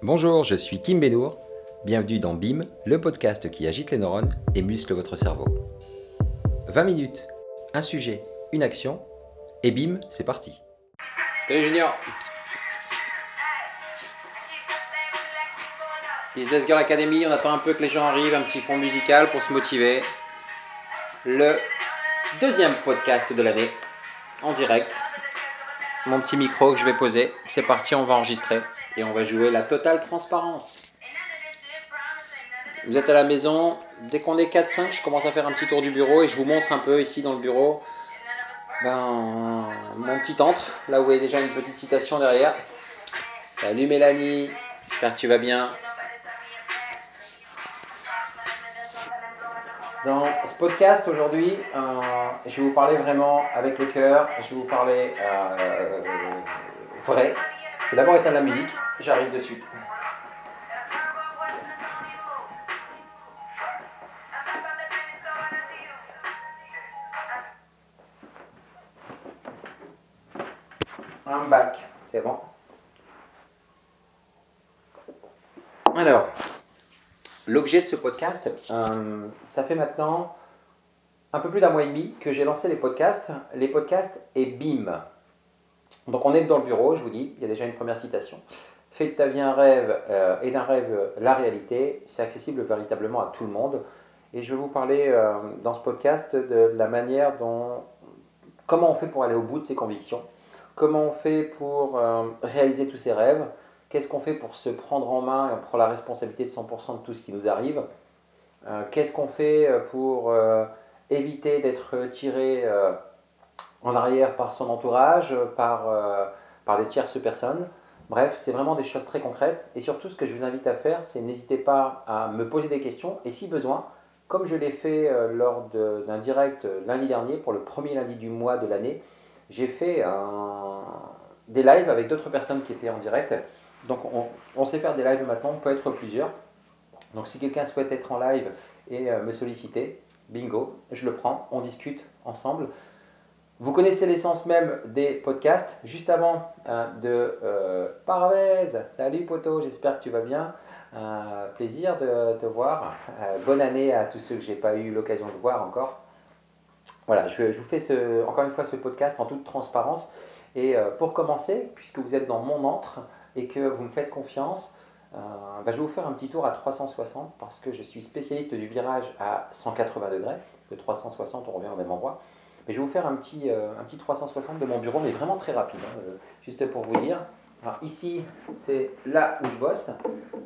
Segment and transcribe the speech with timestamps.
[0.00, 1.40] Bonjour, je suis Kim Benour.
[1.84, 5.46] Bienvenue dans BIM, le podcast qui agite les neurones et muscle votre cerveau.
[6.68, 7.26] 20 minutes,
[7.74, 8.22] un sujet,
[8.52, 9.02] une action,
[9.64, 10.62] et BIM, c'est parti.
[11.48, 11.96] Salut Junior
[16.36, 19.26] Business Girl Academy, on attend un peu que les gens arrivent, un petit fond musical
[19.26, 20.00] pour se motiver.
[21.26, 21.58] Le
[22.40, 23.68] deuxième podcast de l'année,
[24.42, 24.94] en direct.
[26.06, 28.60] Mon petit micro que je vais poser, c'est parti, on va enregistrer
[28.98, 30.78] et on va jouer la totale transparence.
[32.86, 33.78] Vous êtes à la maison,
[34.10, 36.36] dès qu'on est 4-5, je commence à faire un petit tour du bureau et je
[36.36, 37.80] vous montre un peu ici dans le bureau
[38.82, 42.54] ben, mon petit antre, là où vous voyez déjà une petite citation derrière.
[43.56, 44.50] Salut Mélanie,
[44.88, 45.68] j'espère que tu vas bien.
[50.04, 51.80] Dans ce podcast aujourd'hui, euh,
[52.46, 56.00] je vais vous parler vraiment avec le cœur, je vais vous parler euh,
[57.04, 57.34] vrai.
[57.80, 58.68] Je vais d'abord éteindre la musique.
[59.08, 59.64] J'arrive de suite.
[71.24, 71.78] Un bac,
[72.12, 72.36] c'est bon.
[75.96, 76.28] Alors,
[77.46, 80.36] l'objet de ce podcast, euh, ça fait maintenant
[81.32, 83.30] un peu plus d'un mois et demi que j'ai lancé les podcasts.
[83.54, 85.02] Les podcasts et BIM.
[86.08, 87.96] Donc on est dans le bureau, je vous dis, il y a déjà une première
[87.96, 88.38] citation.
[88.90, 93.20] Fais de ta vie un rêve euh, et d'un rêve la réalité, c'est accessible véritablement
[93.20, 93.82] à tout le monde.
[94.34, 97.82] Et je vais vous parler euh, dans ce podcast de la manière dont,
[98.66, 100.20] comment on fait pour aller au bout de ses convictions,
[100.74, 103.44] comment on fait pour euh, réaliser tous ses rêves,
[103.88, 107.04] qu'est-ce qu'on fait pour se prendre en main et prendre la responsabilité de 100% de
[107.04, 107.82] tout ce qui nous arrive,
[108.90, 110.34] qu'est-ce qu'on fait pour
[111.08, 112.64] éviter d'être tiré
[113.82, 115.86] en arrière par son entourage, par,
[116.66, 117.66] par des tierces personnes.
[118.10, 119.66] Bref, c'est vraiment des choses très concrètes.
[119.74, 122.68] Et surtout, ce que je vous invite à faire, c'est n'hésitez pas à me poser
[122.68, 123.18] des questions.
[123.24, 123.86] Et si besoin,
[124.28, 128.14] comme je l'ai fait euh, lors d'un direct euh, lundi dernier, pour le premier lundi
[128.14, 129.02] du mois de l'année,
[129.50, 130.04] j'ai fait
[131.48, 133.34] des lives avec d'autres personnes qui étaient en direct.
[133.86, 134.00] Donc
[134.56, 136.30] on, sait faire des lives maintenant, on peut être plusieurs.
[137.14, 138.50] Donc si quelqu'un souhaite être en live
[138.90, 142.68] et euh, me solliciter, bingo, je le prends, on discute ensemble.
[143.60, 145.78] Vous connaissez l'essence même des podcasts.
[145.82, 147.88] Juste avant hein, de euh,
[148.96, 150.54] salut poto, j'espère que tu vas bien.
[151.56, 152.94] Plaisir de te voir.
[153.20, 155.98] Euh, bonne année à tous ceux que j'ai pas eu l'occasion de voir encore.
[157.08, 157.80] Voilà, je, vous fais
[158.28, 160.12] encore une fois ce podcast en toute transparence.
[160.54, 163.00] Et euh, pour commencer, puisque vous êtes dans mon antre
[163.34, 164.72] et que vous me faites confiance,
[165.12, 168.54] bah, je vais vous faire un petit tour à 360 parce que je suis spécialiste
[168.54, 170.36] du virage à 180 degrés.
[170.70, 172.20] De 360, on revient au même endroit
[172.72, 175.36] je vais vous faire un petit, euh, un petit 360 de mon bureau, mais vraiment
[175.36, 177.24] très rapide, hein, euh, juste pour vous dire.
[177.62, 178.24] Alors ici,
[178.54, 179.90] c'est là où je bosse.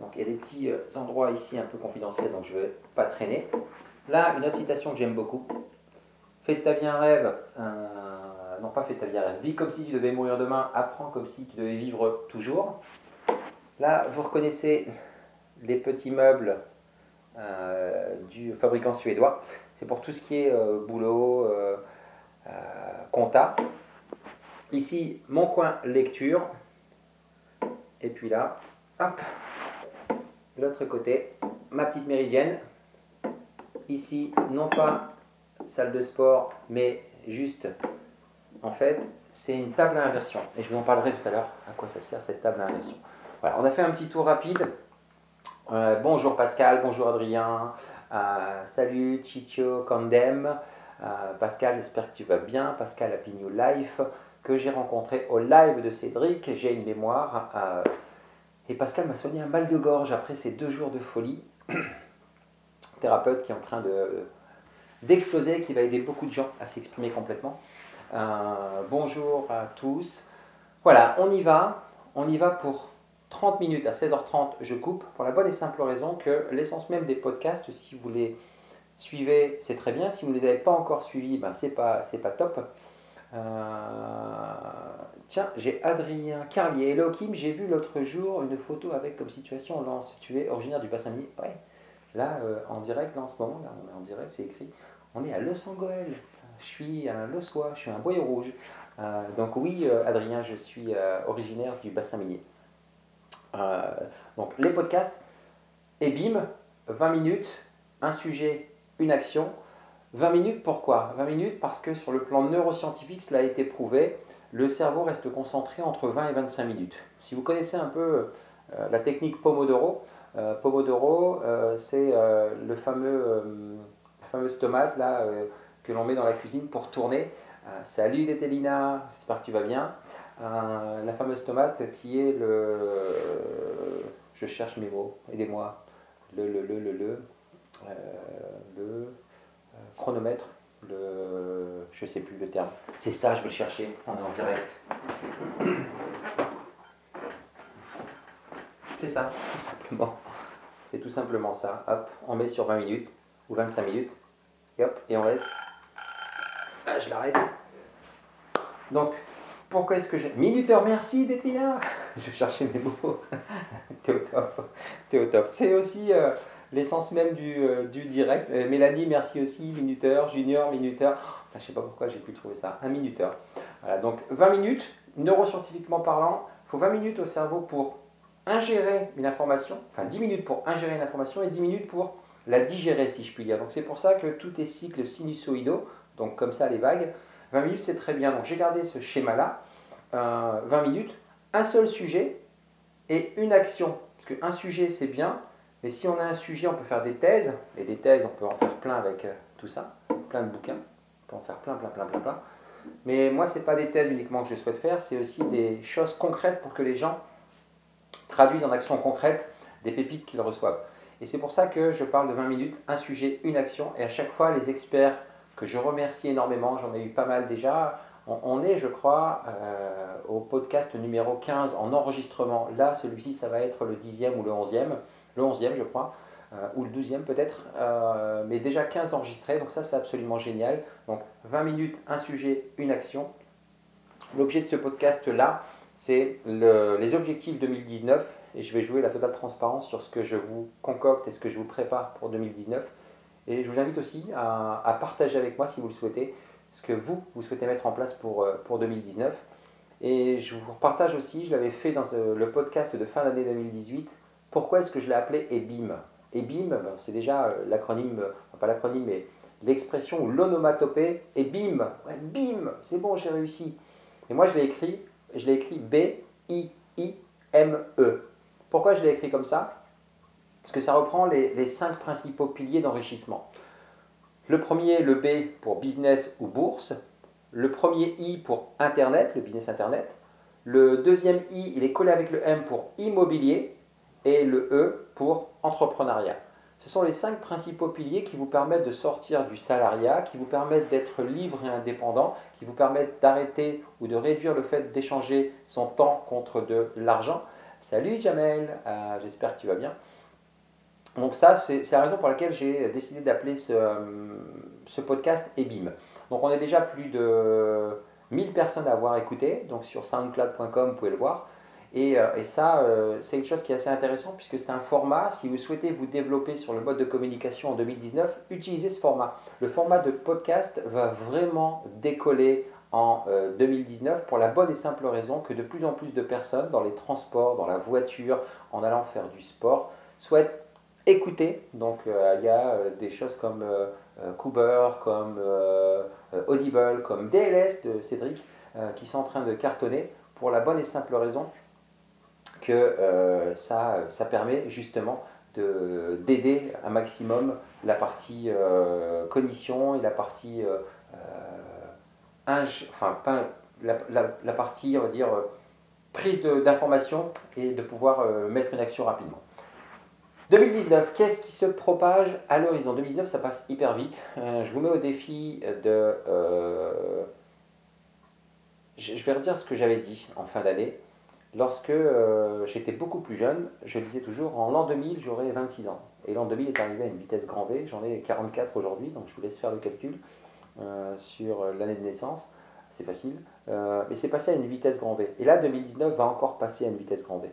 [0.00, 2.60] Donc il y a des petits euh, endroits ici un peu confidentiels, donc je ne
[2.60, 3.48] vais pas traîner.
[4.08, 5.46] Là, une autre citation que j'aime beaucoup.
[6.44, 7.34] Fais de ta vie un rêve.
[8.60, 9.40] non, pas fais de ta vie un rêve.
[9.42, 10.70] Vis comme si tu devais mourir demain.
[10.74, 12.80] Apprends comme si tu devais vivre toujours.
[13.78, 14.88] Là, vous reconnaissez
[15.62, 16.58] les petits meubles
[18.28, 19.40] du fabricant suédois.
[19.76, 20.52] C'est pour tout ce qui est
[20.88, 21.48] boulot,
[23.10, 23.56] compta.
[24.72, 26.47] Ici, mon coin lecture.
[28.00, 28.58] Et puis là,
[28.98, 29.20] hop,
[30.56, 31.34] de l'autre côté,
[31.70, 32.58] ma petite méridienne.
[33.88, 35.12] Ici, non pas
[35.66, 37.69] salle de sport, mais juste,
[38.62, 40.41] en fait, c'est une table à inversion.
[40.56, 42.66] Et je vous en parlerai tout à l'heure à quoi ça sert cette table à
[42.66, 42.97] inversion.
[43.41, 44.66] Voilà, on a fait un petit tour rapide.
[45.70, 47.72] Euh, bonjour Pascal, bonjour Adrien,
[48.12, 50.58] euh, salut Chicho Condem.
[51.02, 52.74] Euh, Pascal, j'espère que tu vas bien.
[52.78, 54.00] Pascal Happy Life,
[54.42, 56.54] que j'ai rencontré au live de Cédric.
[56.54, 57.50] J'ai une mémoire.
[57.56, 57.82] Euh,
[58.68, 61.42] et Pascal m'a soigné un mal de gorge après ces deux jours de folie.
[63.00, 64.26] Thérapeute qui est en train de
[65.02, 67.60] d'exploser, qui va aider beaucoup de gens à s'exprimer complètement.
[68.14, 70.28] Euh, bonjour à tous.
[70.84, 71.82] Voilà, on y va.
[72.14, 72.90] On y va pour
[73.30, 74.52] 30 minutes à 16h30.
[74.60, 78.02] Je coupe pour la bonne et simple raison que l'essence même des podcasts, si vous
[78.02, 78.38] voulez
[78.96, 80.10] suivez, c'est très bien.
[80.10, 82.60] Si vous ne les avez pas encore suivis, ben c'est pas, pas top.
[83.34, 84.54] Euh,
[85.28, 86.90] tiens, j'ai Adrien Carlier.
[86.90, 90.16] Hello Kim, j'ai vu l'autre jour une photo avec comme situation Lance.
[90.20, 91.30] Tu es originaire du bassin minier?
[91.40, 91.56] Ouais.
[92.14, 94.70] Là, euh, en direct, là en ce moment, là, on est en direct, c'est écrit.
[95.14, 96.12] On est à Los Angeles.
[96.58, 98.52] Je suis un Lossois, je suis un boyau rouge.
[98.98, 100.94] Euh, donc oui, Adrien, je suis
[101.26, 102.42] originaire du bassin minier.
[104.36, 105.20] donc les podcasts,
[106.00, 106.46] et bim,
[106.88, 107.48] 20 minutes,
[108.02, 108.71] un sujet
[109.02, 109.50] une action.
[110.14, 111.14] 20 minutes, pourquoi?
[111.16, 114.19] 20 minutes parce que sur le plan neuroscientifique, cela a été prouvé,
[114.52, 116.96] le cerveau reste concentré entre 20 et 25 minutes.
[117.19, 118.28] Si vous connaissez un peu
[118.90, 120.02] la technique Pomodoro.
[120.62, 121.40] Pomodoro,
[121.78, 122.12] c'est
[122.66, 123.78] le fameux,
[124.20, 125.25] la fameuse tomate là,
[125.82, 127.31] que l'on met dans la cuisine pour tourner.
[127.84, 129.94] salut Dételina, j'espère que tu vas bien.
[130.40, 132.88] la fameuse tomate qui est le.
[134.34, 135.84] Je cherche mes mots, aidez-moi.
[136.37, 137.19] Le, le, le, le, le,
[138.76, 139.14] le
[139.96, 140.46] chronomètre
[140.88, 142.69] le, je sais plus le terme.
[142.96, 143.96] C'est ça, je vais le chercher.
[144.06, 144.67] On est en direct.
[149.00, 150.17] C'est ça, tout simplement.
[150.90, 151.84] C'est tout simplement ça.
[151.88, 153.11] Hop, on met sur 20 minutes
[153.49, 154.12] ou 25 minutes.
[154.78, 155.49] Et hop, et on laisse.
[156.87, 157.37] Ah, je l'arrête.
[158.90, 159.14] Donc,
[159.69, 160.32] pourquoi est-ce que j'ai.
[160.35, 161.81] Minuteur, merci Détina
[162.17, 163.20] Je vais chercher mes mots.
[164.02, 164.70] T'es au top.
[165.08, 165.46] T'es au top.
[165.49, 166.12] C'est aussi.
[166.12, 166.32] Euh,
[166.72, 168.50] l'essence même du, euh, direct.
[168.50, 171.44] Euh, Mélanie, merci aussi, minuteur, junior, minuteur.
[171.52, 173.36] je ne sais pas pourquoi j'ai pu trouver ça, un minuteur.
[173.82, 177.98] Voilà, donc 20 minutes, neuroscientifiquement parlant, il faut 20 minutes au cerveau pour
[178.46, 182.16] ingérer une information, enfin 10 minutes pour ingérer une information et 10 minutes pour
[182.46, 183.58] la digérer, si je puis dire.
[183.58, 185.86] Donc c'est pour ça que tout est cycle sinusoïdaux,
[186.16, 187.12] donc comme ça les vagues.
[187.52, 188.32] 20 minutes, c'est très bien.
[188.32, 189.62] Donc j'ai gardé ce schéma-là.
[190.12, 191.14] 20 euh, minutes,
[191.52, 192.40] un seul sujet
[193.08, 193.98] et une action.
[194.16, 195.40] Parce qu'un sujet, c'est bien,
[195.82, 198.29] mais si on a un sujet, on peut faire des thèses, et des thèses, on
[198.29, 199.94] peut en faire plein avec euh, tout ça,
[200.29, 202.38] plein de bouquins, on peut en faire plein, plein, plein, plein, plein.
[203.05, 205.82] Mais moi, ce n'est pas des thèses uniquement que je souhaite faire, c'est aussi des
[205.82, 207.19] choses concrètes pour que les gens
[208.29, 209.49] traduisent en actions concrètes
[209.84, 210.81] des pépites qu'ils reçoivent.
[211.20, 214.02] Et c'est pour ça que je parle de 20 minutes, un sujet, une action, et
[214.02, 215.17] à chaque fois, les experts
[215.56, 220.14] que je remercie énormément, j'en ai eu pas mal déjà, on, est, je crois, euh,
[220.28, 222.69] au podcast numéro 15 en enregistrement.
[222.78, 224.90] Là, celui-ci, ça va être le 10e ou le 11e
[225.37, 226.14] le 11e je crois,
[226.55, 230.82] euh, ou le 12e peut-être, euh, mais déjà 15 enregistrés, donc ça c'est absolument génial.
[231.06, 233.31] Donc 20 minutes, un sujet, une action.
[234.37, 235.62] L'objet de ce podcast-là,
[235.94, 240.37] c'est les objectifs 2019, et je vais jouer la totale transparence sur ce que je
[240.37, 242.82] vous concocte et ce que je vous prépare pour 2019.
[243.46, 246.35] Et je vous invite aussi à, partager avec moi, si vous le souhaitez,
[246.70, 249.35] ce que vous, vous souhaitez mettre en place pour, euh, pour 2019.
[250.00, 254.14] Et je vous partage aussi, je l'avais fait dans le podcast de fin d'année 2018,
[254.52, 255.96] pourquoi est-ce que je l'ai appelé EBIM?
[256.34, 259.26] EBIM, ben, c'est déjà euh, l'acronyme, euh, pas l'acronyme, mais
[259.64, 261.22] l'expression ou l'onomatopée.
[261.34, 263.76] EBIM, ouais, BIM, c'est bon, j'ai réussi.
[264.31, 265.00] Et moi, je l'ai écrit,
[265.34, 266.69] je l'ai écrit B-I-I-M-E.
[268.70, 269.82] Pourquoi je l'ai écrit comme ça?
[270.62, 273.50] Parce que ça reprend les, les cinq principaux piliers d'enrichissement.
[274.49, 276.94] Le premier, le B pour business ou bourse.
[277.52, 280.10] Le premier I pour Internet, le business Internet.
[280.64, 283.76] Le deuxième I, il est collé avec le M pour immobilier
[284.24, 286.36] et le E pour entrepreneuriat.
[286.84, 290.44] Ce sont les cinq principaux piliers qui vous permettent de sortir du salariat, qui vous
[290.44, 295.54] permettent d'être libre et indépendant, qui vous permettent d'arrêter ou de réduire le fait d'échanger
[295.66, 297.42] son temps contre de l'argent.
[297.78, 299.94] Salut Jamel, euh, j'espère que tu vas bien.
[301.16, 303.75] Donc ça, c'est la raison pour laquelle j'ai décidé d'appeler ce,
[304.86, 305.92] ce, podcast EBIM.
[306.30, 307.90] Donc on est déjà plus de
[308.30, 311.48] 1000 personnes à avoir écouté, donc sur soundcloud.com, vous pouvez le voir.
[311.94, 315.30] Euh, et, ça, euh, c'est quelque chose qui est assez intéressant puisque c'est un format,
[315.30, 319.36] si vous souhaitez vous développer sur le mode de communication en 2019, utilisez ce format.
[319.60, 323.24] Le format de podcast va vraiment décoller en
[323.58, 326.68] 2019 euh, pour la bonne et simple raison que de plus en plus de personnes
[326.70, 328.40] dans les transports, dans la voiture,
[328.72, 330.64] en allant faire du sport, souhaitent
[331.06, 331.66] écouter.
[331.75, 333.64] Donc il y a des choses comme
[334.38, 335.40] Cooper, comme
[336.46, 338.44] Audible, comme DLS de Cédric
[338.94, 341.46] qui sont en train de cartonner pour la bonne et simple raison
[342.62, 350.11] que euh, ça, ça permet justement d'aider un maximum la partie euh, cognition et la
[350.11, 350.78] partie euh,
[352.47, 353.19] enfin
[353.83, 355.28] la, la, partie on va dire
[356.14, 359.40] prise d'information et de pouvoir mettre une action rapidement.
[360.50, 362.95] 2019, qu'est-ce qui se propage à l'horizon?
[362.95, 364.21] 2019, ça passe hyper vite.
[364.37, 366.14] je vous mets au défi de...
[368.97, 370.99] je vais redire ce que j'avais dit en fin d'année.
[371.54, 376.00] Lorsque euh, j'étais beaucoup plus jeune, je disais toujours en l'an 2000, j'aurai 26 ans.
[376.26, 379.25] Et l'an 2000 est arrivé à une vitesse grand V, j'en ai 44 aujourd'hui, donc
[379.26, 380.14] je vous laisse faire le calcul
[380.80, 382.50] euh, sur l'année de naissance,
[382.88, 383.37] c'est facile.
[383.68, 385.35] Euh, mais c'est passé à une vitesse grand V.
[385.38, 387.50] Et là, 2019 va encore passer à une vitesse grand V.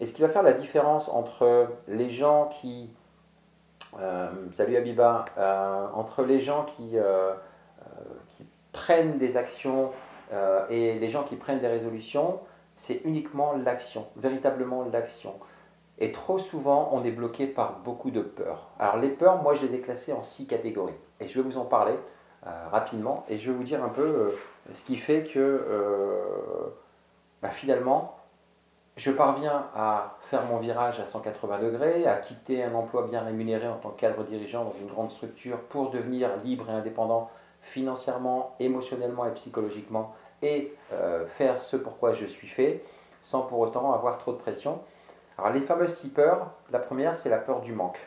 [0.00, 2.90] Et ce qui va faire la différence entre les gens qui...
[4.52, 5.24] salut Abiba,
[5.94, 6.96] entre les gens qui,
[8.28, 9.90] qui prennent des actions
[10.68, 12.40] et les gens qui prennent des résolutions,
[12.76, 15.34] c'est uniquement l'action, véritablement l'action.
[15.98, 18.68] Et trop souvent, on est bloqué par beaucoup de peurs.
[18.78, 20.94] Alors les peurs, moi, je les ai classées en six catégories.
[21.20, 21.96] Et je vais vous en parler
[22.46, 23.24] euh, rapidement.
[23.28, 24.30] Et je vais vous dire un peu euh,
[24.72, 26.20] ce qui fait que euh,
[27.42, 28.18] bah, finalement,
[28.96, 33.66] je parviens à faire mon virage à 180 degrés, à quitter un emploi bien rémunéré
[33.66, 37.30] en tant que cadre dirigeant dans une grande structure pour devenir libre et indépendant
[37.62, 42.84] financièrement, émotionnellement et psychologiquement et euh, faire ce pourquoi je suis fait
[43.22, 44.80] sans pour autant avoir trop de pression.
[45.38, 47.98] Alors les fameuses six peurs, la première c'est la peur du manque.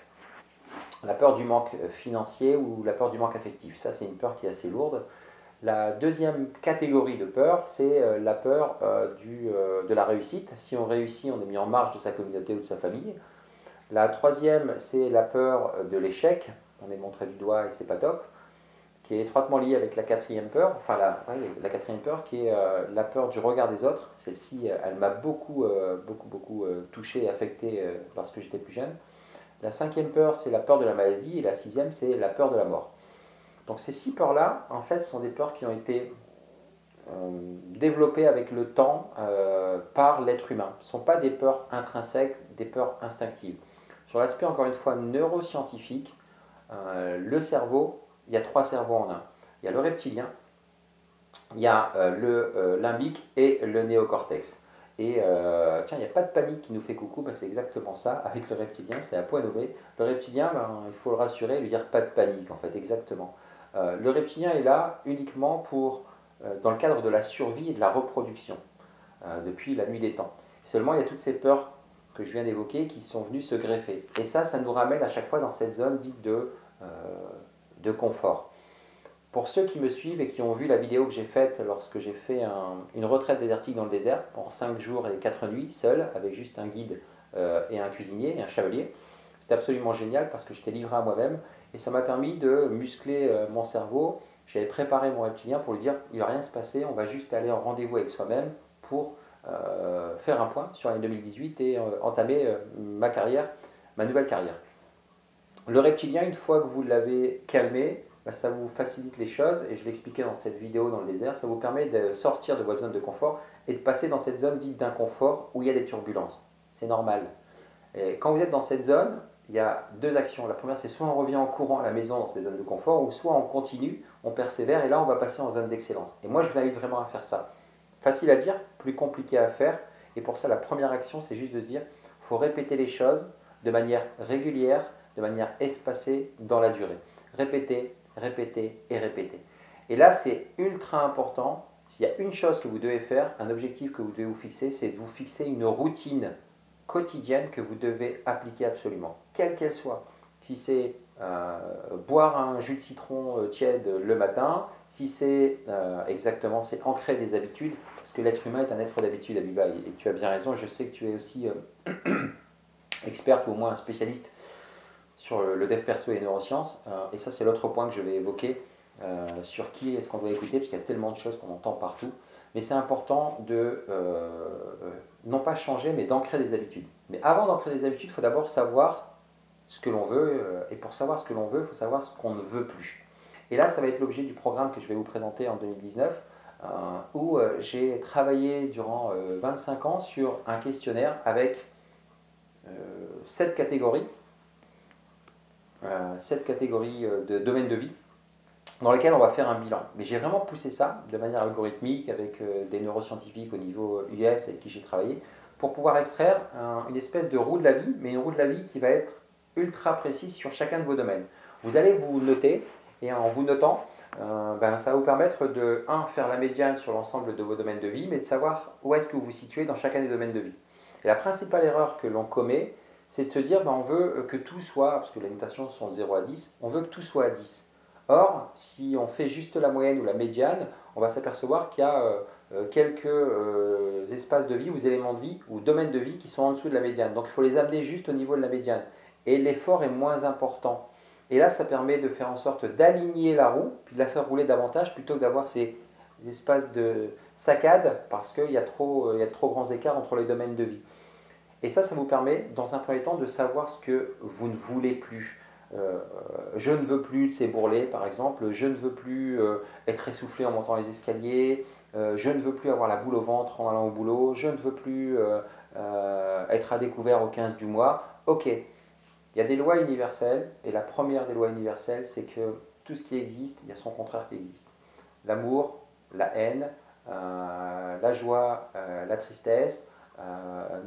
[1.04, 3.78] La peur du manque euh, financier ou la peur du manque affectif.
[3.78, 5.06] Ça c'est une peur qui est assez lourde.
[5.62, 8.78] La deuxième catégorie de peur, c'est euh, la peur
[9.20, 9.50] du,
[9.90, 10.54] de la réussite.
[10.56, 13.14] Si on réussit, on est mis en marge de sa communauté ou de sa famille.
[13.92, 16.50] La troisième, c'est la peur de l'échec.
[16.88, 18.24] On est montré du doigt et c'est pas top
[19.10, 21.26] qui est étroitement liée avec la quatrième peur, enfin la,
[21.64, 24.12] la quatrième peur qui est euh, la peur du regard des autres.
[24.18, 27.84] Celle-ci, euh, elle m'a beaucoup, euh, beaucoup, beaucoup touché et affecté
[28.16, 28.96] lorsque j'étais plus jeune.
[29.64, 32.52] La cinquième peur, c'est la peur de la maladie, et la sixième, c'est la peur
[32.52, 32.92] de la mort.
[33.66, 36.14] Donc ces six peurs-là, en fait, sont des peurs qui ont été
[37.70, 39.10] développées avec le temps
[39.96, 40.74] par l'être humain.
[40.82, 43.58] Ce ne sont pas des peurs intrinsèques, des peurs instinctives.
[44.06, 46.16] Sur l'aspect, encore une fois, neuroscientifique,
[46.72, 49.24] le cerveau il y a trois cerveaux en un.
[49.62, 50.30] Il y a le reptilien,
[51.56, 54.64] il y a euh, le euh, limbique et le néocortex.
[55.00, 57.46] Et euh, tiens, il n'y a pas de panique qui nous fait coucou, ben, c'est
[57.46, 58.14] exactement ça.
[58.26, 59.74] Avec le reptilien, c'est à point nommé.
[59.98, 63.36] Le reptilien, ben, il faut le rassurer, lui dire pas de panique, en fait, exactement.
[63.74, 66.04] le reptilien est là uniquement pour,
[66.62, 68.58] dans le cadre de la survie et de la reproduction,
[69.46, 70.34] depuis la nuit des temps.
[70.64, 71.72] Seulement, il y a toutes ces peurs
[72.14, 74.06] que je viens d'évoquer qui sont venues se greffer.
[74.20, 76.52] Et ça, ça nous ramène à chaque fois dans cette zone dite de
[77.80, 78.50] de confort.
[79.32, 82.00] Pour ceux qui me suivent et qui ont vu la vidéo que j'ai faite lorsque
[82.00, 82.42] j'ai fait
[82.96, 86.58] une retraite désertique dans le désert, pour 5 jours et 4 nuits, seul, avec juste
[86.58, 87.00] un guide
[87.38, 88.92] euh, et un cuisinier et un chevalier,
[89.40, 91.40] c'était absolument génial parce que j'étais livré à moi-même
[91.76, 94.20] et ça m'a permis de muscler euh, mon cerveau.
[94.48, 97.06] J'avais préparé mon reptilien pour lui dire il ne va rien se passer, on va
[97.06, 99.14] juste aller en rendez-vous avec soi-même pour
[99.48, 103.12] euh, faire un point sur l'année 2018 et entamer ma
[103.96, 104.56] ma nouvelle carrière.
[105.70, 109.76] Le reptilien, une fois que vous l'avez calmé, bah, ça vous facilite les choses, et
[109.76, 112.80] je l'expliquais dans cette vidéo dans le désert, ça vous permet de sortir de votre
[112.80, 115.74] zone de confort et de passer dans cette zone dite d'inconfort où il y a
[115.74, 116.44] des turbulences.
[116.74, 117.22] C'est normal.
[117.94, 120.48] Et quand vous êtes dans cette zone, il y a deux actions.
[120.48, 122.64] La première, c'est soit on revient en courant à la maison dans cette zone de
[122.64, 126.18] confort, ou soit on continue, on persévère, et là, on va passer en zone d'excellence.
[126.24, 127.54] Et moi, je vous invite vraiment à faire ça.
[128.00, 129.78] Facile à dire, plus compliqué à faire.
[130.16, 132.88] Et pour ça, la première action, c'est juste de se dire, il faut répéter les
[132.88, 133.32] choses
[133.64, 136.98] de manière régulière, de manière espacée dans la durée.
[137.38, 139.42] Répétez, répétez et répétez.
[139.90, 141.66] Et là, c'est ultra important.
[141.86, 144.36] S'il y a une chose que vous devez faire, un objectif que vous devez vous
[144.36, 146.32] fixer, c'est de vous fixer une routine
[146.88, 150.06] quotidienne que vous devez appliquer absolument, quelle qu'elle soit.
[150.42, 151.58] Si c'est euh,
[152.08, 157.18] boire un jus de citron euh, tiède le matin, si c'est euh, exactement, c'est ancrer
[157.18, 160.14] des habitudes, parce que l'être humain est un être d'habitude, Abiba, et, et tu as
[160.14, 161.50] bien raison, je sais que tu es aussi
[163.06, 164.32] experte ou au moins un spécialiste
[165.20, 166.82] sur le dev perso et neurosciences.
[166.88, 168.64] Euh, et ça, c'est l'autre point que je vais évoquer
[169.04, 171.52] euh, sur qui est-ce qu'on doit écouter, parce qu'il y a tellement de choses qu'on
[171.54, 172.10] entend partout.
[172.56, 174.30] Mais c'est important de, euh,
[175.26, 176.88] non pas changer, mais d'ancrer des habitudes.
[177.10, 179.18] Mais avant d'ancrer des habitudes, il faut d'abord savoir
[179.68, 180.66] ce que l'on veut.
[180.72, 183.06] et pour savoir ce que l'on veut, il faut savoir ce qu'on ne veut plus.
[183.52, 186.24] Et là, ça va être l'objet du programme que je vais vous présenter en 2019,
[187.14, 189.12] où j'ai travaillé durant
[189.42, 191.66] 25 ans sur un questionnaire avec
[193.26, 194.08] sept catégories
[196.18, 197.92] cette catégorie euh, de domaines de vie
[198.82, 199.82] dans lesquels on va faire un bilan.
[199.96, 204.48] Mais j'ai vraiment poussé ça de manière algorithmique avec euh, des neuroscientifiques au niveau US
[204.48, 205.22] avec qui j'ai travaillé
[205.58, 206.40] pour pouvoir extraire
[206.88, 208.88] une espèce de roue de la vie, mais une roue de la vie qui va
[208.88, 209.12] être
[209.58, 211.26] ultra précise sur chacun de vos domaines.
[211.64, 212.66] Vous allez vous noter
[213.02, 213.86] et en vous notant,
[214.20, 217.56] euh, ben, ça va vous permettre de, un, faire la médiane sur l'ensemble de vos
[217.56, 220.08] domaines de vie, mais de savoir où est-ce que vous vous situez dans chacun des
[220.08, 220.56] domaines de vie.
[221.04, 222.74] Et la principale erreur que l'on commet,
[223.10, 225.90] c'est de se dire ben, on veut que tout soit, parce que les notations sont
[225.90, 227.70] de 0 à 10, on veut que tout soit à 10.
[228.12, 231.88] Or, si on fait juste la moyenne ou la médiane, on va s'apercevoir qu'il y
[231.88, 232.22] a euh,
[232.54, 236.28] euh, quelques euh, espaces de vie ou éléments de vie ou domaines de vie qui
[236.28, 237.14] sont en dessous de la médiane.
[237.14, 238.82] Donc il faut les amener juste au niveau de la médiane.
[239.28, 240.90] Et l'effort est moins important.
[241.30, 244.28] Et là, ça permet de faire en sorte d'aligner la roue, puis de la faire
[244.28, 245.78] rouler davantage, plutôt que d'avoir ces
[246.26, 250.26] espaces de saccade, parce qu'il y, a trop, y a trop grands écarts entre les
[250.26, 250.82] domaines de vie.
[251.62, 254.56] Et ça, ça vous permet, dans un premier temps, de savoir ce que vous ne
[254.56, 255.40] voulez plus.
[255.76, 256.00] Euh,
[256.56, 258.52] je ne veux plus de ces bourrelets, par exemple.
[258.52, 261.66] Je ne veux plus euh, être essoufflé en montant les escaliers.
[261.96, 264.34] Euh, je ne veux plus avoir la boule au ventre en allant au boulot.
[264.34, 265.18] Je ne veux plus
[266.50, 268.04] être à découvert au 15 du mois.
[268.26, 268.64] Ok, il
[269.36, 270.52] y a des lois universelles.
[270.64, 273.76] Et la première des lois universelles, c'est que tout ce qui existe, il y a
[273.76, 274.68] son contraire qui existe.
[275.26, 275.80] L'amour,
[276.14, 276.70] la haine,
[277.08, 279.88] la joie, la tristesse,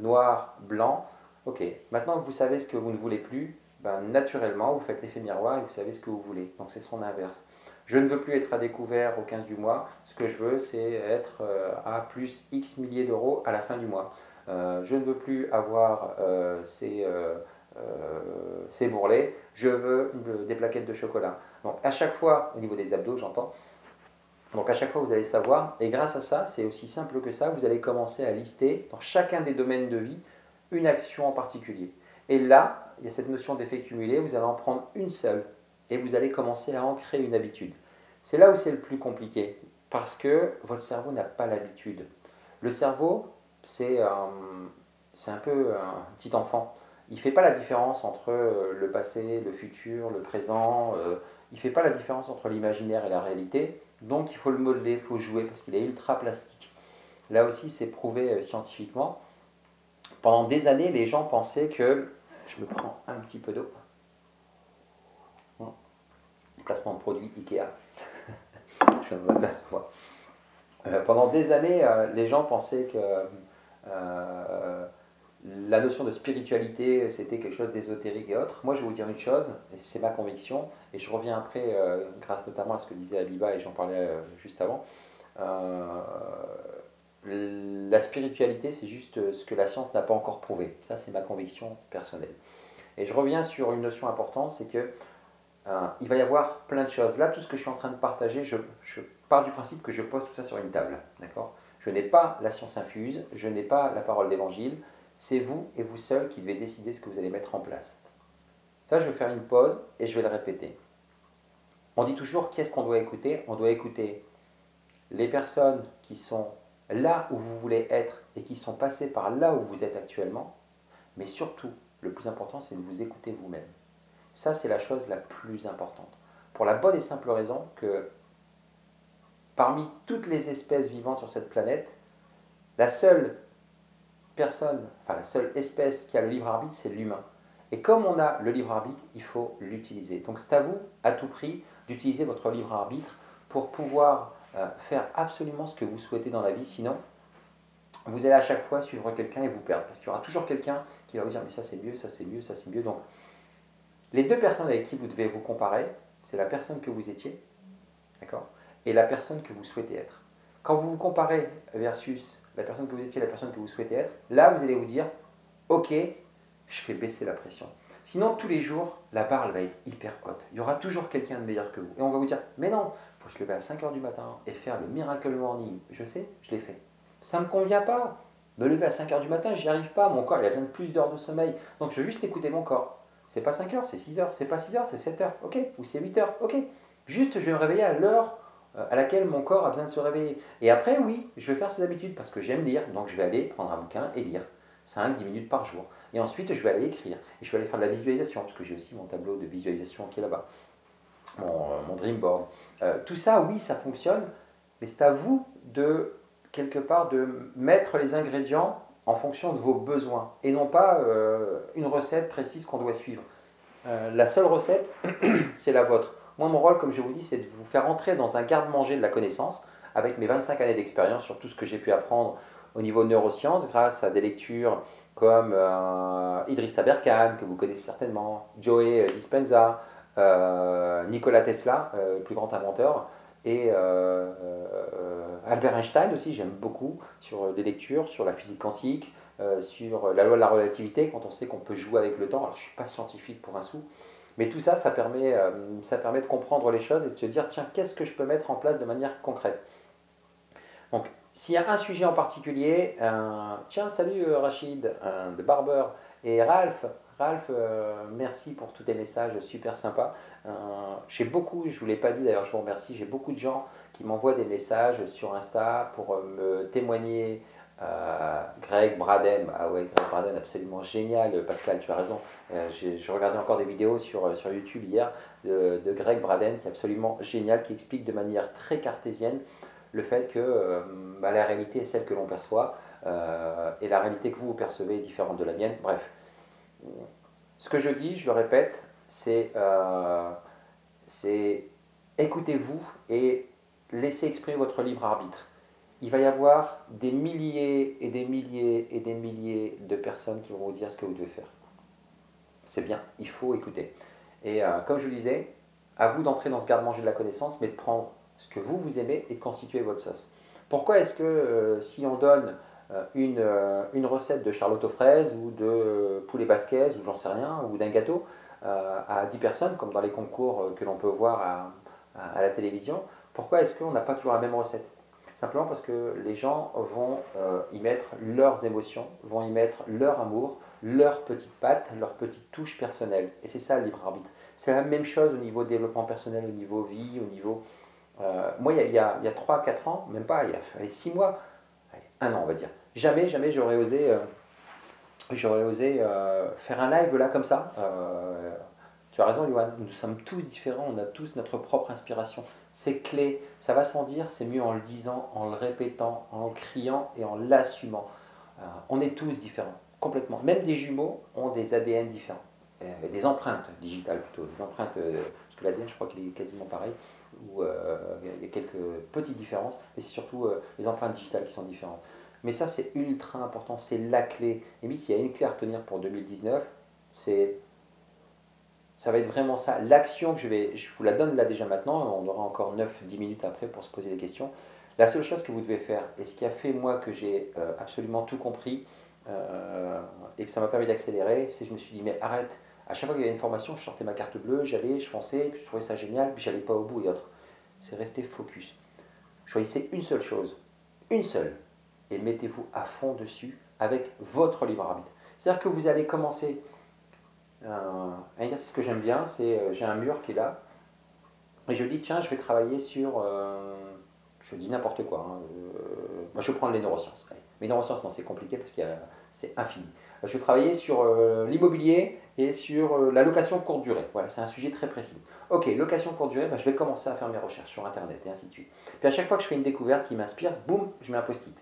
[0.00, 1.06] noir, blanc.
[1.46, 5.02] Ok, maintenant que vous savez ce que vous ne voulez plus, ben, naturellement, vous faites
[5.02, 6.54] l'effet miroir et vous savez ce que vous voulez.
[6.58, 7.44] Donc c'est son inverse.
[7.86, 9.88] Je ne veux plus être à découvert au 15 du mois.
[10.04, 13.76] Ce que je veux, c'est être euh, à plus X milliers d'euros à la fin
[13.76, 14.12] du mois.
[14.48, 17.04] Euh, je ne veux plus avoir euh, ces,
[18.70, 19.34] ces, bourrelets.
[19.54, 20.12] Je veux
[20.46, 21.40] des plaquettes de chocolat.
[21.64, 23.52] Donc à chaque fois, au niveau des abdos, j'entends.
[24.54, 25.76] Donc à chaque fois, vous allez savoir.
[25.80, 27.50] Et grâce à ça, c'est aussi simple que ça.
[27.50, 30.18] Vous allez commencer à lister dans chacun des domaines de vie
[30.70, 31.92] une action en particulier.
[32.28, 35.44] Et là, il y a cette notion d'effet cumulé, vous allez en prendre une seule
[35.90, 37.74] et vous allez commencer à en créer une habitude.
[38.22, 39.58] C'est là où c'est le plus compliqué,
[39.90, 42.06] parce que votre cerveau n'a pas l'habitude.
[42.60, 43.26] Le cerveau,
[43.62, 44.06] c'est euh,
[45.26, 46.76] un peu un petit enfant.
[47.10, 50.94] Il ne fait pas la différence entre euh, le passé, le futur, le présent.
[50.96, 51.16] Euh,
[51.50, 53.82] il ne fait pas la différence entre l'imaginaire et la réalité.
[54.02, 56.72] Donc il faut le modeler, il faut jouer, parce qu'il est ultra plastique.
[57.30, 59.20] Là aussi, c'est prouvé scientifiquement.
[60.20, 62.12] Pendant des années, les gens pensaient que.
[62.46, 63.70] Je me prends un petit peu d'eau.
[66.64, 67.66] Placement de produit Ikea.
[68.80, 69.84] je viens de m'apercevoir.
[70.86, 72.98] Euh, pendant des années, euh, les gens pensaient que
[73.88, 74.86] euh,
[75.44, 78.60] la notion de spiritualité, c'était quelque chose d'ésotérique et autre.
[78.64, 81.76] Moi, je vais vous dire une chose, et c'est ma conviction, et je reviens après,
[82.20, 84.08] grâce notamment à ce que disait Abiba, et j'en parlais
[84.38, 84.84] juste avant.
[87.24, 90.76] La spiritualité, c'est juste euh, ce que la science n'a pas encore prouvé.
[90.82, 92.34] Ça, c'est ma conviction personnelle.
[92.98, 94.90] Et je reviens sur une notion importante, c'est que
[95.68, 97.18] euh, il va y avoir plein de choses.
[97.18, 98.56] Là, tout ce que je suis en train de partager, je,
[99.28, 100.98] pars du principe que je pose tout ça sur une table.
[101.20, 101.54] D'accord?
[101.78, 104.78] Je n'ai pas la science infuse, je n'ai pas la parole d'évangile.
[105.24, 107.96] C'est vous et vous seul qui devez décider ce que vous allez mettre en place.
[108.84, 110.76] Ça, je vais faire une pause et je vais le répéter.
[111.96, 113.44] On dit toujours qu'est-ce qu'on doit écouter?
[113.46, 114.26] On doit écouter
[115.12, 116.48] les personnes qui sont
[116.90, 120.56] là où vous voulez être et qui sont passés par là où vous êtes actuellement,
[121.16, 123.68] mais surtout, le plus important, c'est de vous écouter vous-même.
[124.32, 126.18] Ça, c'est la chose la plus importante.
[126.52, 128.10] Pour la bonne et simple raison que
[129.54, 131.94] parmi toutes les espèces vivantes sur cette planète,
[132.76, 133.38] la seule
[134.36, 137.22] personne, enfin la seule espèce qui a le libre arbitre, c'est l'humain.
[137.70, 140.20] Et comme on a le libre arbitre, il faut l'utiliser.
[140.20, 143.16] Donc c'est à vous, à tout prix, d'utiliser votre libre arbitre
[143.48, 146.96] pour pouvoir euh, faire absolument ce que vous souhaitez dans la vie, sinon
[148.06, 149.84] vous allez à chaque fois suivre quelqu'un et vous perdre.
[149.86, 152.08] Parce qu'il y aura toujours quelqu'un qui va vous dire mais ça c'est mieux, ça
[152.08, 152.82] c'est mieux, ça c'est mieux.
[152.82, 152.98] Donc
[154.12, 155.86] les deux personnes avec qui vous devez vous comparer,
[156.22, 157.42] c'est la personne que vous étiez,
[158.20, 158.48] d'accord,
[158.84, 160.20] et la personne que vous souhaitez être.
[160.62, 163.94] Quand vous vous comparez versus la personne que vous étiez la personne que vous souhaitez
[163.94, 165.06] être, là vous allez vous dire
[165.68, 165.92] ok,
[166.66, 167.66] je fais baisser la pression.
[168.04, 170.44] Sinon, tous les jours, la barre va être hyper haute.
[170.50, 171.92] Il y aura toujours quelqu'un de meilleur que vous.
[171.96, 174.38] Et on va vous dire, mais non, il faut se lever à 5h du matin
[174.44, 175.78] et faire le miracle morning.
[175.90, 176.80] Je sais, je l'ai fait.
[177.20, 178.24] Ça ne me convient pas.
[178.58, 180.08] Me lever à 5h du matin, j'y arrive pas.
[180.08, 181.54] Mon corps, il a besoin de plus d'heures de sommeil.
[181.78, 182.98] Donc, je veux juste écouter mon corps.
[183.28, 184.28] C'est pas 5h, c'est 6h.
[184.32, 185.30] C'est pas 6h, c'est 7h.
[185.44, 185.58] Ok.
[185.78, 186.26] Ou c'est 8h.
[186.40, 186.56] Ok.
[187.06, 188.36] Juste, je vais me réveiller à l'heure
[188.74, 190.38] à laquelle mon corps a besoin de se réveiller.
[190.60, 192.82] Et après, oui, je vais faire ses habitudes parce que j'aime lire.
[192.94, 194.42] Donc, je vais aller prendre un bouquin et lire.
[194.86, 195.86] 5-10 minutes par jour.
[196.12, 197.16] Et ensuite, je vais aller écrire.
[197.40, 199.46] Et je vais aller faire de la visualisation, parce que j'ai aussi mon tableau de
[199.46, 200.46] visualisation qui est là-bas,
[201.38, 202.46] mon, euh, mon dream board.
[202.82, 204.24] Euh, tout ça, oui, ça fonctionne,
[204.80, 206.14] mais c'est à vous de,
[206.50, 211.60] quelque part, de mettre les ingrédients en fonction de vos besoins, et non pas euh,
[211.74, 213.22] une recette précise qu'on doit suivre.
[213.84, 214.88] la seule recette,
[215.56, 216.14] c'est la vôtre.
[216.38, 218.96] Moi, mon rôle, comme je vous dis, c'est de vous faire entrer dans un garde-manger
[218.96, 222.38] de la connaissance, avec mes 25 années d'expérience sur tout ce que j'ai pu apprendre
[222.74, 224.82] au niveau neurosciences grâce à des lectures
[225.14, 229.82] comme euh, Idriss Aberkan, que vous connaissez certainement, Joey Dispenza,
[230.18, 233.08] euh, Nikola Tesla, euh, le plus grand inventeur,
[233.44, 233.70] et
[235.44, 239.12] Albert Einstein aussi, j'aime beaucoup, sur des lectures sur la physique quantique,
[239.58, 242.38] sur la loi de la relativité, quand on sait qu'on peut jouer avec le temps.
[242.38, 243.82] Alors, je ne suis pas scientifique pour un sou,
[244.38, 245.34] mais tout ça, ça permet,
[245.82, 248.24] ça permet de comprendre les choses et de se dire, tiens, qu'est-ce que je peux
[248.24, 249.62] mettre en place de manière concrète?
[250.92, 255.42] Donc, s'il y a un sujet en particulier, euh, tiens, salut euh, Rachid, euh, de
[255.42, 255.84] Barber,
[256.24, 256.84] et Ralph,
[257.18, 257.50] Ralph,
[258.12, 260.14] merci pour tous tes messages super sympas.
[261.08, 263.38] j'ai beaucoup, je ne vous l'ai pas dit d'ailleurs, je vous remercie, j'ai beaucoup de
[263.38, 267.42] gens qui m'envoient des messages sur Insta pour me témoigner.
[268.60, 272.20] Greg Braden, ah ouais, Greg Braden, absolument génial, Pascal, tu as raison.
[272.50, 275.12] je regardais encore des vidéos sur, sur YouTube hier
[275.44, 279.40] de, Greg Braden qui est absolument génial, qui explique de manière très cartésienne
[279.92, 280.80] le fait que euh,
[281.20, 284.96] bah, la réalité est celle que l'on perçoit euh, et la réalité que vous, percevez
[284.96, 285.76] est différente de la mienne.
[285.82, 286.10] Bref,
[287.58, 290.30] ce que je dis, je le répète, c'est euh,
[292.18, 293.48] écoutez-vous et
[293.92, 295.46] laissez exprimer votre libre arbitre.
[296.02, 300.52] Il va y avoir des milliers et des milliers et des milliers de personnes qui
[300.52, 301.46] vont vous dire ce que vous devez faire.
[302.64, 303.94] C'est bien, il faut écouter.
[304.44, 305.54] Et euh, comme je vous disais,
[305.96, 308.78] à vous d'entrer dans ce garde-manger de la connaissance, mais de prendre ce que vous,
[308.78, 310.32] vous aimez et de constituer votre sauce.
[310.68, 312.56] Pourquoi est-ce que euh, si on donne
[312.90, 317.64] euh, une, recette de charlotte aux fraises ou de poulet basquez ou j'en sais rien,
[317.70, 318.26] ou d'un gâteau
[318.64, 321.72] à 10 personnes, comme dans les concours que l'on peut voir
[322.14, 324.86] à, à la télévision, pourquoi est-ce qu'on n'a pas toujours la même recette?
[325.42, 330.20] Simplement parce que les gens vont euh, y mettre leurs émotions, vont y mettre leur
[330.20, 333.28] amour, leur petite patte, leur petite touche personnelle.
[333.42, 334.30] Et c'est ça le libre arbitre.
[334.54, 337.64] C'est la même chose au niveau développement personnel, au niveau vie, au niveau...
[338.20, 341.12] Euh, moi, il y a, y a, 3-4 ans, même pas, il y a 6
[341.12, 341.40] mois,
[342.20, 344.18] un an on va dire, jamais, jamais j'aurais osé, euh,
[345.32, 346.00] j'aurais osé
[346.56, 347.72] faire un live là comme ça
[349.12, 352.44] tu as raison, Yoann, nous sommes tous différents, on a tous notre propre inspiration.
[352.72, 356.46] C'est clé, ça va sans dire, c'est mieux en le disant, en le répétant, en
[356.46, 358.08] le criant et en l'assumant.
[358.58, 360.40] Euh, on est tous différents, complètement.
[360.42, 362.40] Même des jumeaux ont des ADN différents,
[362.82, 366.30] euh, des empreintes digitales plutôt, des empreintes, euh, parce que l'ADN je crois qu'il est
[366.30, 366.92] quasiment pareil,
[367.50, 368.76] où il y a quelques
[369.10, 370.48] petites différences, mais c'est surtout
[370.78, 372.02] les empreintes digitales qui sont différentes.
[372.44, 374.62] Mais ça c'est ultra important, c'est la clé.
[374.82, 376.70] Et s'il y a une clé à retenir pour 2019,
[377.10, 377.58] c'est
[379.02, 379.80] ça va être vraiment ça.
[379.80, 383.18] L'action que je vais, je vous la donne là déjà maintenant, on aura encore 9-10
[383.18, 384.52] minutes après pour se poser des questions.
[384.96, 387.50] La seule chose que vous devez faire, et ce qui a fait moi que j'ai
[387.58, 388.86] euh, absolument tout compris
[389.28, 390.00] euh,
[390.38, 392.94] et que ça m'a permis d'accélérer, c'est que je me suis dit, mais arrête, à
[392.94, 395.50] chaque fois qu'il y avait une formation, je sortais ma carte bleue, j'allais, je fonçais,
[395.52, 397.28] je trouvais ça génial, puis j'allais pas au bout et autres.
[397.80, 398.76] C'est rester focus.
[399.46, 400.56] Choisissez une seule chose,
[401.10, 401.56] une seule,
[402.12, 405.10] et mettez-vous à fond dessus avec votre libre arbitre.
[405.38, 406.62] C'est-à-dire que vous allez commencer
[407.68, 410.60] un exercice que j'aime bien, c'est euh, j'ai un mur qui est là,
[411.68, 413.74] et je dis tiens, je vais travailler sur, euh,
[414.40, 415.40] je dis n'importe quoi, hein,
[415.74, 417.28] euh, moi je vais prendre les neurosciences.
[417.30, 418.82] Mais les neurosciences, c'est compliqué parce que
[419.30, 419.86] c'est infini.
[420.24, 421.04] Je vais travailler sur
[421.46, 424.06] l'immobilier et sur la location courte durée.
[424.12, 425.20] Voilà, c'est un sujet très précis.
[425.50, 428.30] Ok, location courte durée, ben, je vais commencer à faire mes recherches sur Internet et
[428.30, 428.68] ainsi de suite.
[429.00, 431.22] Puis à chaque fois que je fais une découverte qui m'inspire, boum, je mets un
[431.22, 431.56] post-it.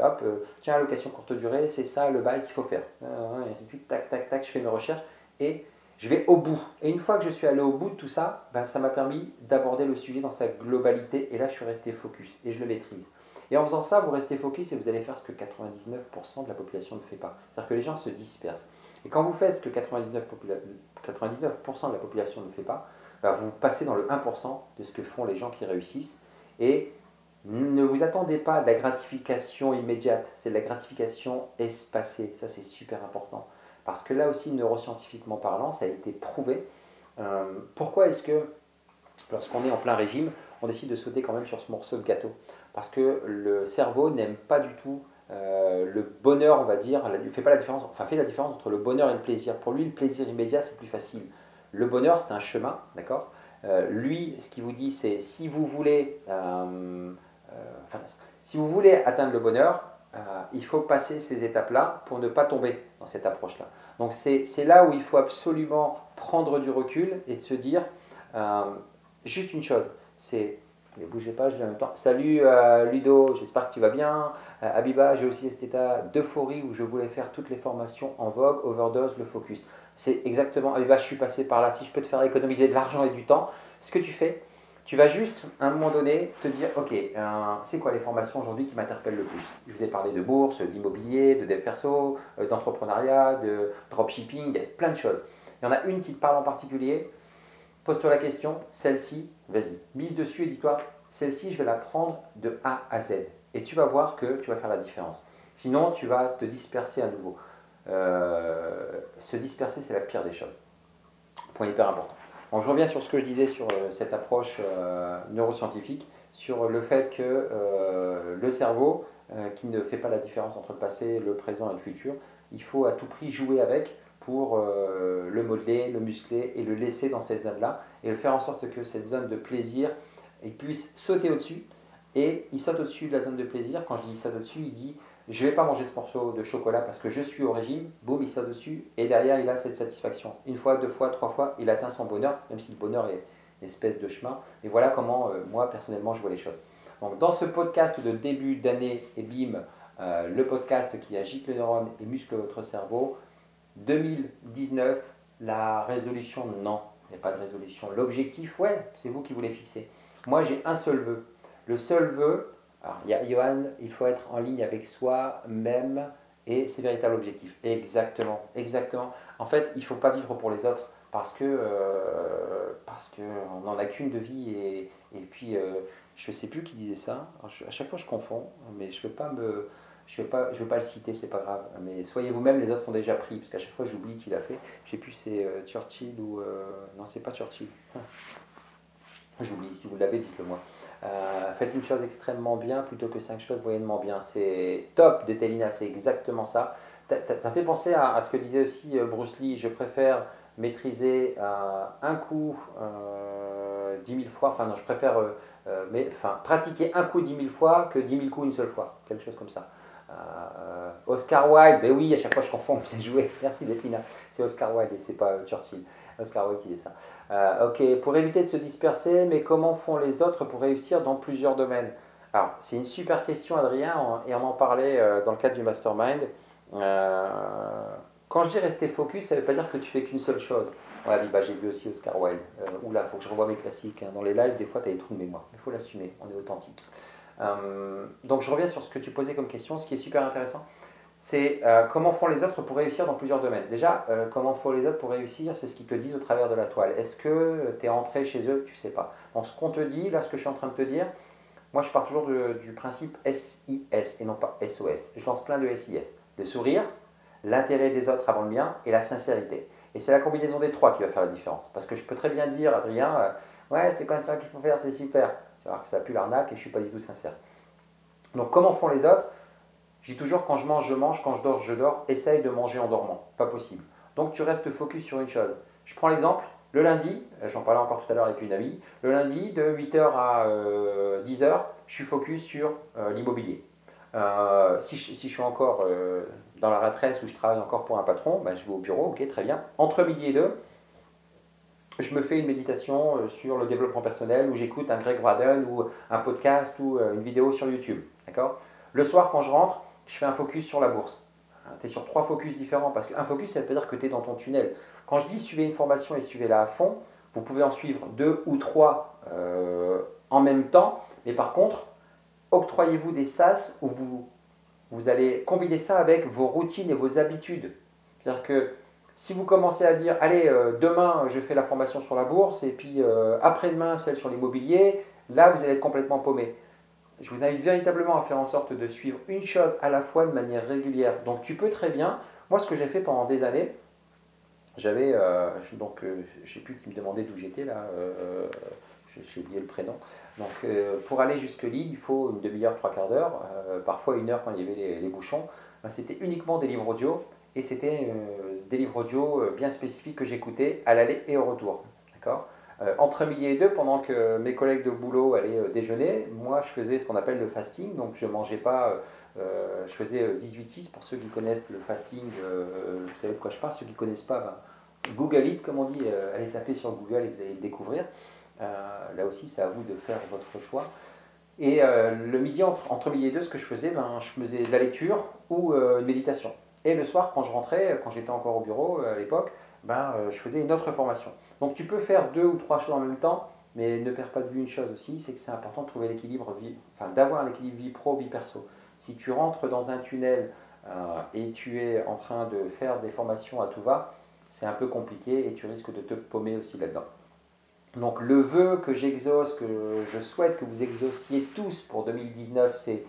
[0.00, 0.22] hop,
[0.60, 2.82] tiens, location courte durée, c'est ça le bail qu'il faut faire.
[3.02, 5.02] et ainsi de suite, tac, tac, tac, je fais mes recherches
[5.42, 5.66] et
[5.98, 6.58] je vais au bout.
[6.80, 8.88] Et une fois que je suis allé au bout de tout ça, ben, ça m'a
[8.88, 11.34] permis d'aborder le sujet dans sa globalité.
[11.34, 13.08] Et là, je suis resté focus et je le maîtrise.
[13.50, 16.48] Et en faisant ça, vous restez focus et vous allez faire ce que 99% de
[16.48, 17.36] la population ne fait pas.
[17.50, 18.66] C'est-à-dire que les gens se dispersent.
[19.04, 20.22] Et quand vous faites ce que 99%,
[21.02, 22.88] 99 de la population ne fait pas,
[23.22, 26.22] ben, vous passez dans le 1% de ce que font les gens qui réussissent.
[26.58, 26.92] Et
[27.44, 32.32] ne vous attendez pas à de la gratification immédiate, c'est de la gratification espacée.
[32.36, 33.48] Ça, c'est super important.
[33.84, 36.66] Parce que là aussi, neuroscientifiquement parlant, ça a été prouvé.
[37.18, 38.46] Euh, pourquoi est-ce que,
[39.30, 40.30] lorsqu'on est en plein régime,
[40.62, 42.30] on décide de sauter quand même sur ce morceau de gâteau?
[42.72, 47.28] Parce que le cerveau n'aime pas du tout euh, le bonheur, on va dire, ne
[47.30, 49.56] fait pas la différence, enfin fait la différence entre le bonheur et le plaisir.
[49.56, 51.26] Pour lui, le plaisir immédiat, c'est plus facile.
[51.72, 53.32] Le bonheur, c'est un chemin, d'accord?
[53.64, 56.20] Euh, Lui, ce qu'il vous dit, c'est si vous voulez,
[58.42, 62.44] si vous voulez atteindre le bonheur, euh, il faut passer ces étapes-là pour ne pas
[62.44, 63.66] tomber dans cette approche-là.
[63.98, 67.82] Donc c'est là où il faut absolument prendre du recul et se dire
[68.34, 68.64] euh,
[69.24, 70.58] juste une chose, c'est
[70.98, 71.92] ne bougez pas, je dis en même temps.
[71.94, 74.32] Salut euh, Ludo, j'espère que tu vas bien.
[74.60, 78.62] Abiba, j'ai aussi cet état d'euphorie où je voulais faire toutes les formations en vogue,
[78.64, 79.66] overdose, le focus.
[79.94, 81.70] C'est exactement, Abiba, je suis passé par là.
[81.70, 84.42] Si je peux te faire économiser de l'argent et du temps, ce que tu fais,
[84.84, 88.40] tu vas juste, à un moment donné, te dire, OK, euh, c'est quoi les formations
[88.40, 89.42] aujourd'hui qui m'interpellent le plus?
[89.68, 94.60] Je vous ai parlé de bourse, d'immobilier, de dev perso, euh, d'entrepreneuriat, de dropshipping, il
[94.60, 95.22] y a plein de choses.
[95.60, 97.10] Il y en a une qui te parle en particulier,
[97.84, 100.76] pose-toi la question, celle-ci, vas-y, mise dessus et dis-toi,
[101.08, 103.26] celle-ci, je vais la prendre de A à Z.
[103.54, 105.24] Et tu vas voir que tu vas faire la différence.
[105.54, 107.36] Sinon, tu vas te disperser à nouveau.
[107.88, 110.56] Euh, se disperser, c'est la pire des choses.
[111.54, 112.14] Point hyper important
[112.60, 116.82] je reviens sur ce que je disais sur euh, cette approche euh, neuroscientifique, sur le
[116.82, 119.06] fait que euh, le cerveau,
[119.56, 122.12] qui ne fait pas la différence entre le passé, le présent et le futur,
[122.50, 127.08] il faut à tout prix jouer avec pour le modeler, le muscler et le laisser
[127.08, 129.90] dans cette zone-là et faire en sorte que cette zone de plaisir
[130.58, 131.64] puisse sauter au-dessus.
[132.14, 133.86] Et il saute au-dessus de la zone de plaisir.
[133.86, 134.96] Quand je dis il saute au-dessus, il dit
[135.28, 137.90] je ne vais pas manger ce morceau de chocolat parce que je suis au régime,
[138.02, 140.34] boum, il sort dessus, et derrière, il a cette satisfaction.
[140.46, 143.24] Une fois, deux fois, trois fois, il atteint son bonheur, même si le bonheur est
[143.60, 144.40] une espèce de chemin.
[144.64, 146.60] Et voilà comment, euh, moi, personnellement, je vois les choses.
[147.00, 149.62] Donc, dans ce podcast de début d'année, et bim,
[150.00, 153.16] euh, le podcast qui agite le neurone et muscle votre cerveau,
[153.76, 157.90] 2019, la résolution, non, il n'y a pas de résolution.
[157.94, 159.88] L'objectif, ouais, c'est vous qui voulez fixer.
[160.26, 161.26] Moi, j'ai un seul vœu.
[161.66, 166.10] Le seul vœu, Alors, il y a Johan, il faut être en ligne avec soi-même
[166.46, 167.56] et ses véritables objectifs.
[167.62, 169.12] Exactement, exactement.
[169.38, 173.60] En fait, il ne faut pas vivre pour les autres parce que euh, parce qu'on
[173.60, 175.74] n'en a qu'une de vie et, et puis euh,
[176.16, 177.30] je ne sais plus qui disait ça.
[177.44, 179.68] à chaque fois, je confonds, mais je ne veux pas me
[180.06, 181.64] je veux, pas, je pas le citer, c'est pas grave.
[181.80, 183.36] Mais soyez vous-même, les autres sont déjà pris.
[183.36, 184.58] Parce qu'à chaque fois, j'oublie qui l'a fait.
[184.84, 186.40] Je sais plus, c'est euh, Churchill ou.
[186.40, 186.64] Euh,
[186.98, 187.68] non, c'est pas Churchill.
[187.94, 188.00] Ah.
[189.40, 190.58] J'oublie, si vous l'avez, dites-le moi.
[191.04, 194.20] Euh, faites une chose extrêmement bien plutôt que cinq choses moyennement bien.
[194.20, 196.74] C'est top d'Etelina, c'est exactement ça.
[197.38, 199.56] Ça fait penser à, ce que disait aussi Bruce Lee.
[199.56, 200.24] Je préfère
[200.56, 201.36] maîtriser
[202.00, 202.56] un coup
[204.02, 204.48] dix mille fois.
[204.48, 205.14] Enfin, non, je préfère
[206.42, 209.00] pratiquer un coup dix mille fois que dix mille coups une seule fois.
[209.06, 209.68] Quelque chose comme ça.
[210.12, 213.30] Euh, Oscar Wilde, mais oui, à chaque fois je confonds, j'ai joué.
[213.42, 214.00] Merci Delphina.
[214.30, 215.84] C'est Oscar Wilde et c'est pas euh, Churchill.
[216.18, 216.92] Oscar Wilde qui dit ça.
[217.30, 221.16] Euh, ok, pour éviter de se disperser, mais comment font les autres pour réussir dans
[221.16, 221.90] plusieurs domaines?
[222.32, 226.22] Alors, c'est une super question, Adrien, et on en parlait dans le cadre du mastermind.
[226.70, 230.38] quand je dis rester focus, ça ne veut pas dire que tu fais qu'une seule
[230.38, 230.72] chose.
[231.04, 232.40] Voilà, bah, j'ai vu aussi Oscar Wilde.
[232.82, 234.02] oula, il faut que je revoie mes classiques.
[234.02, 234.12] Hein.
[234.14, 235.44] Dans les lives, des fois, tu as des trous de mémoire.
[235.52, 236.82] Il faut l'assumer, on est authentique.
[237.40, 240.24] Euh, donc je reviens sur ce que tu posais comme question, ce qui est super
[240.24, 240.66] intéressant,
[241.24, 243.68] c'est euh, comment font les autres pour réussir dans plusieurs domaines.
[243.70, 246.48] Déjà, euh, comment font les autres pour réussir, c'est ce qu'ils te disent au travers
[246.48, 246.94] de la toile.
[246.98, 249.14] Est-ce que tu es entré chez eux Tu sais pas.
[249.32, 251.06] Donc ce qu'on te dit, là ce que je suis en train de te dire,
[251.72, 255.12] moi je pars toujours du principe SIS et non pas SOS.
[255.14, 256.12] Je lance plein de SIS.
[256.38, 256.82] Le sourire,
[257.44, 259.68] l'intérêt des autres avant le mien et la sincérité.
[259.94, 261.70] Et c'est la combinaison des trois qui va faire la différence.
[261.72, 263.32] Parce que je peux très bien dire, Adrien,
[263.70, 265.28] ouais, c'est comme ça qu'il faut faire, c'est super.
[265.28, 267.34] Tu vas voir que ça pue l'arnaque et je ne suis pas du tout sincère.
[268.34, 269.26] Donc comment font les autres
[270.02, 272.04] Je dis toujours quand je mange, je mange, quand je dors, je dors.
[272.08, 273.28] Essaye de manger en dormant.
[273.36, 273.82] Pas possible.
[274.16, 275.54] Donc tu restes focus sur une chose.
[275.84, 279.12] Je prends l'exemple, le lundi, j'en parlais encore tout à l'heure avec une amie, le
[279.12, 280.46] lundi de 8h à
[281.24, 283.64] 10h, euh, je suis focus sur euh, l'immobilier.
[284.14, 285.86] Euh, si, je, suis encore
[286.60, 289.06] dans la retraite où je travaille encore pour un patron, ben, je vais au bureau,
[289.06, 289.62] ok, très bien.
[289.78, 290.56] Entre midi et deux,
[291.98, 295.66] je me fais une méditation euh, sur le développement personnel ou j'écoute un Greg Braden
[295.70, 298.02] ou un podcast ou euh, une vidéo sur YouTube.
[298.26, 298.60] D'accord?
[298.92, 301.26] Le soir, quand je rentre, je fais un focus sur la bourse.
[301.66, 304.06] Hein, tu es sur trois focus différents parce qu'un focus, ça veut dire que tu
[304.06, 304.74] es dans ton tunnel.
[305.06, 306.98] Quand je dis suivez une formation et suivez-la à fond,
[307.32, 311.86] vous pouvez en suivre deux ou trois euh, en même temps, mais par contre,
[312.50, 314.28] octroyez-vous des sas où vous,
[314.90, 317.72] vous allez combiner ça avec vos routines et vos habitudes.
[318.18, 318.70] C'est-à-dire que
[319.14, 322.62] si vous commencez à dire, allez, euh, demain je fais la formation sur la bourse
[322.62, 326.54] et puis euh, après-demain celle sur l'immobilier, là vous allez être complètement paumé.
[327.20, 330.26] Je vous invite véritablement à faire en sorte de suivre une chose à la fois
[330.26, 331.22] de manière régulière.
[331.24, 332.18] Donc tu peux très bien,
[332.50, 333.72] moi ce que j'ai fait pendant des années,
[334.76, 337.86] j'avais, euh, donc je ne sais plus qui me demandait d'où j'étais là,
[339.20, 339.94] j'ai oublié le prénom.
[340.38, 340.66] Donc
[341.06, 343.42] pour aller jusque Lille, il faut une demi-heure, trois quarts d'heure,
[343.84, 345.46] parfois une heure quand il y avait les, bouchons.
[345.82, 350.16] Ben, c'était uniquement des livres audio et c'était euh, des livres audio euh, bien spécifiques
[350.16, 351.84] que j'écoutais à l'aller et au retour.
[352.14, 352.48] D'accord?
[352.48, 352.61] euh,
[352.98, 356.98] entre midi et deux, pendant que mes collègues de boulot allaient déjeuner, moi je faisais
[356.98, 358.96] ce qu'on appelle le fasting, donc je mangeais pas,
[359.36, 363.72] je faisais 18-6 pour ceux qui connaissent le fasting, vous savez de quoi je parle,
[363.72, 366.02] ceux qui ne connaissent pas, ben, Google It comme on dit,
[366.34, 368.04] allez taper sur Google et vous allez le découvrir.
[368.58, 370.84] là aussi c'est à vous de faire votre choix.
[371.60, 374.62] Et le midi, entre, entre, midi et deux, ce que je faisais, ben, je faisais
[374.62, 376.52] de la lecture ou une méditation.
[376.84, 379.52] Et le soir, quand je rentrais, quand j'étais encore au bureau euh, à l'époque,
[379.84, 381.30] ben, euh, je faisais une autre formation.
[381.60, 384.42] Donc tu peux faire deux ou trois choses en même temps, mais ne perds pas
[384.42, 386.54] de vue une chose aussi, c'est que c'est important de trouver l'équilibre,
[386.94, 388.66] enfin d'avoir l'équilibre vie pro, vie perso.
[388.96, 390.50] Si tu rentres dans un tunnel
[390.86, 394.14] euh, et tu es en train de faire des formations à tout va,
[394.48, 397.04] c'est un peu compliqué et tu risques de te paumer aussi là-dedans.
[397.96, 403.04] Donc le vœu que j'exauce, que je souhaite que vous exauciez tous pour 2019, c'est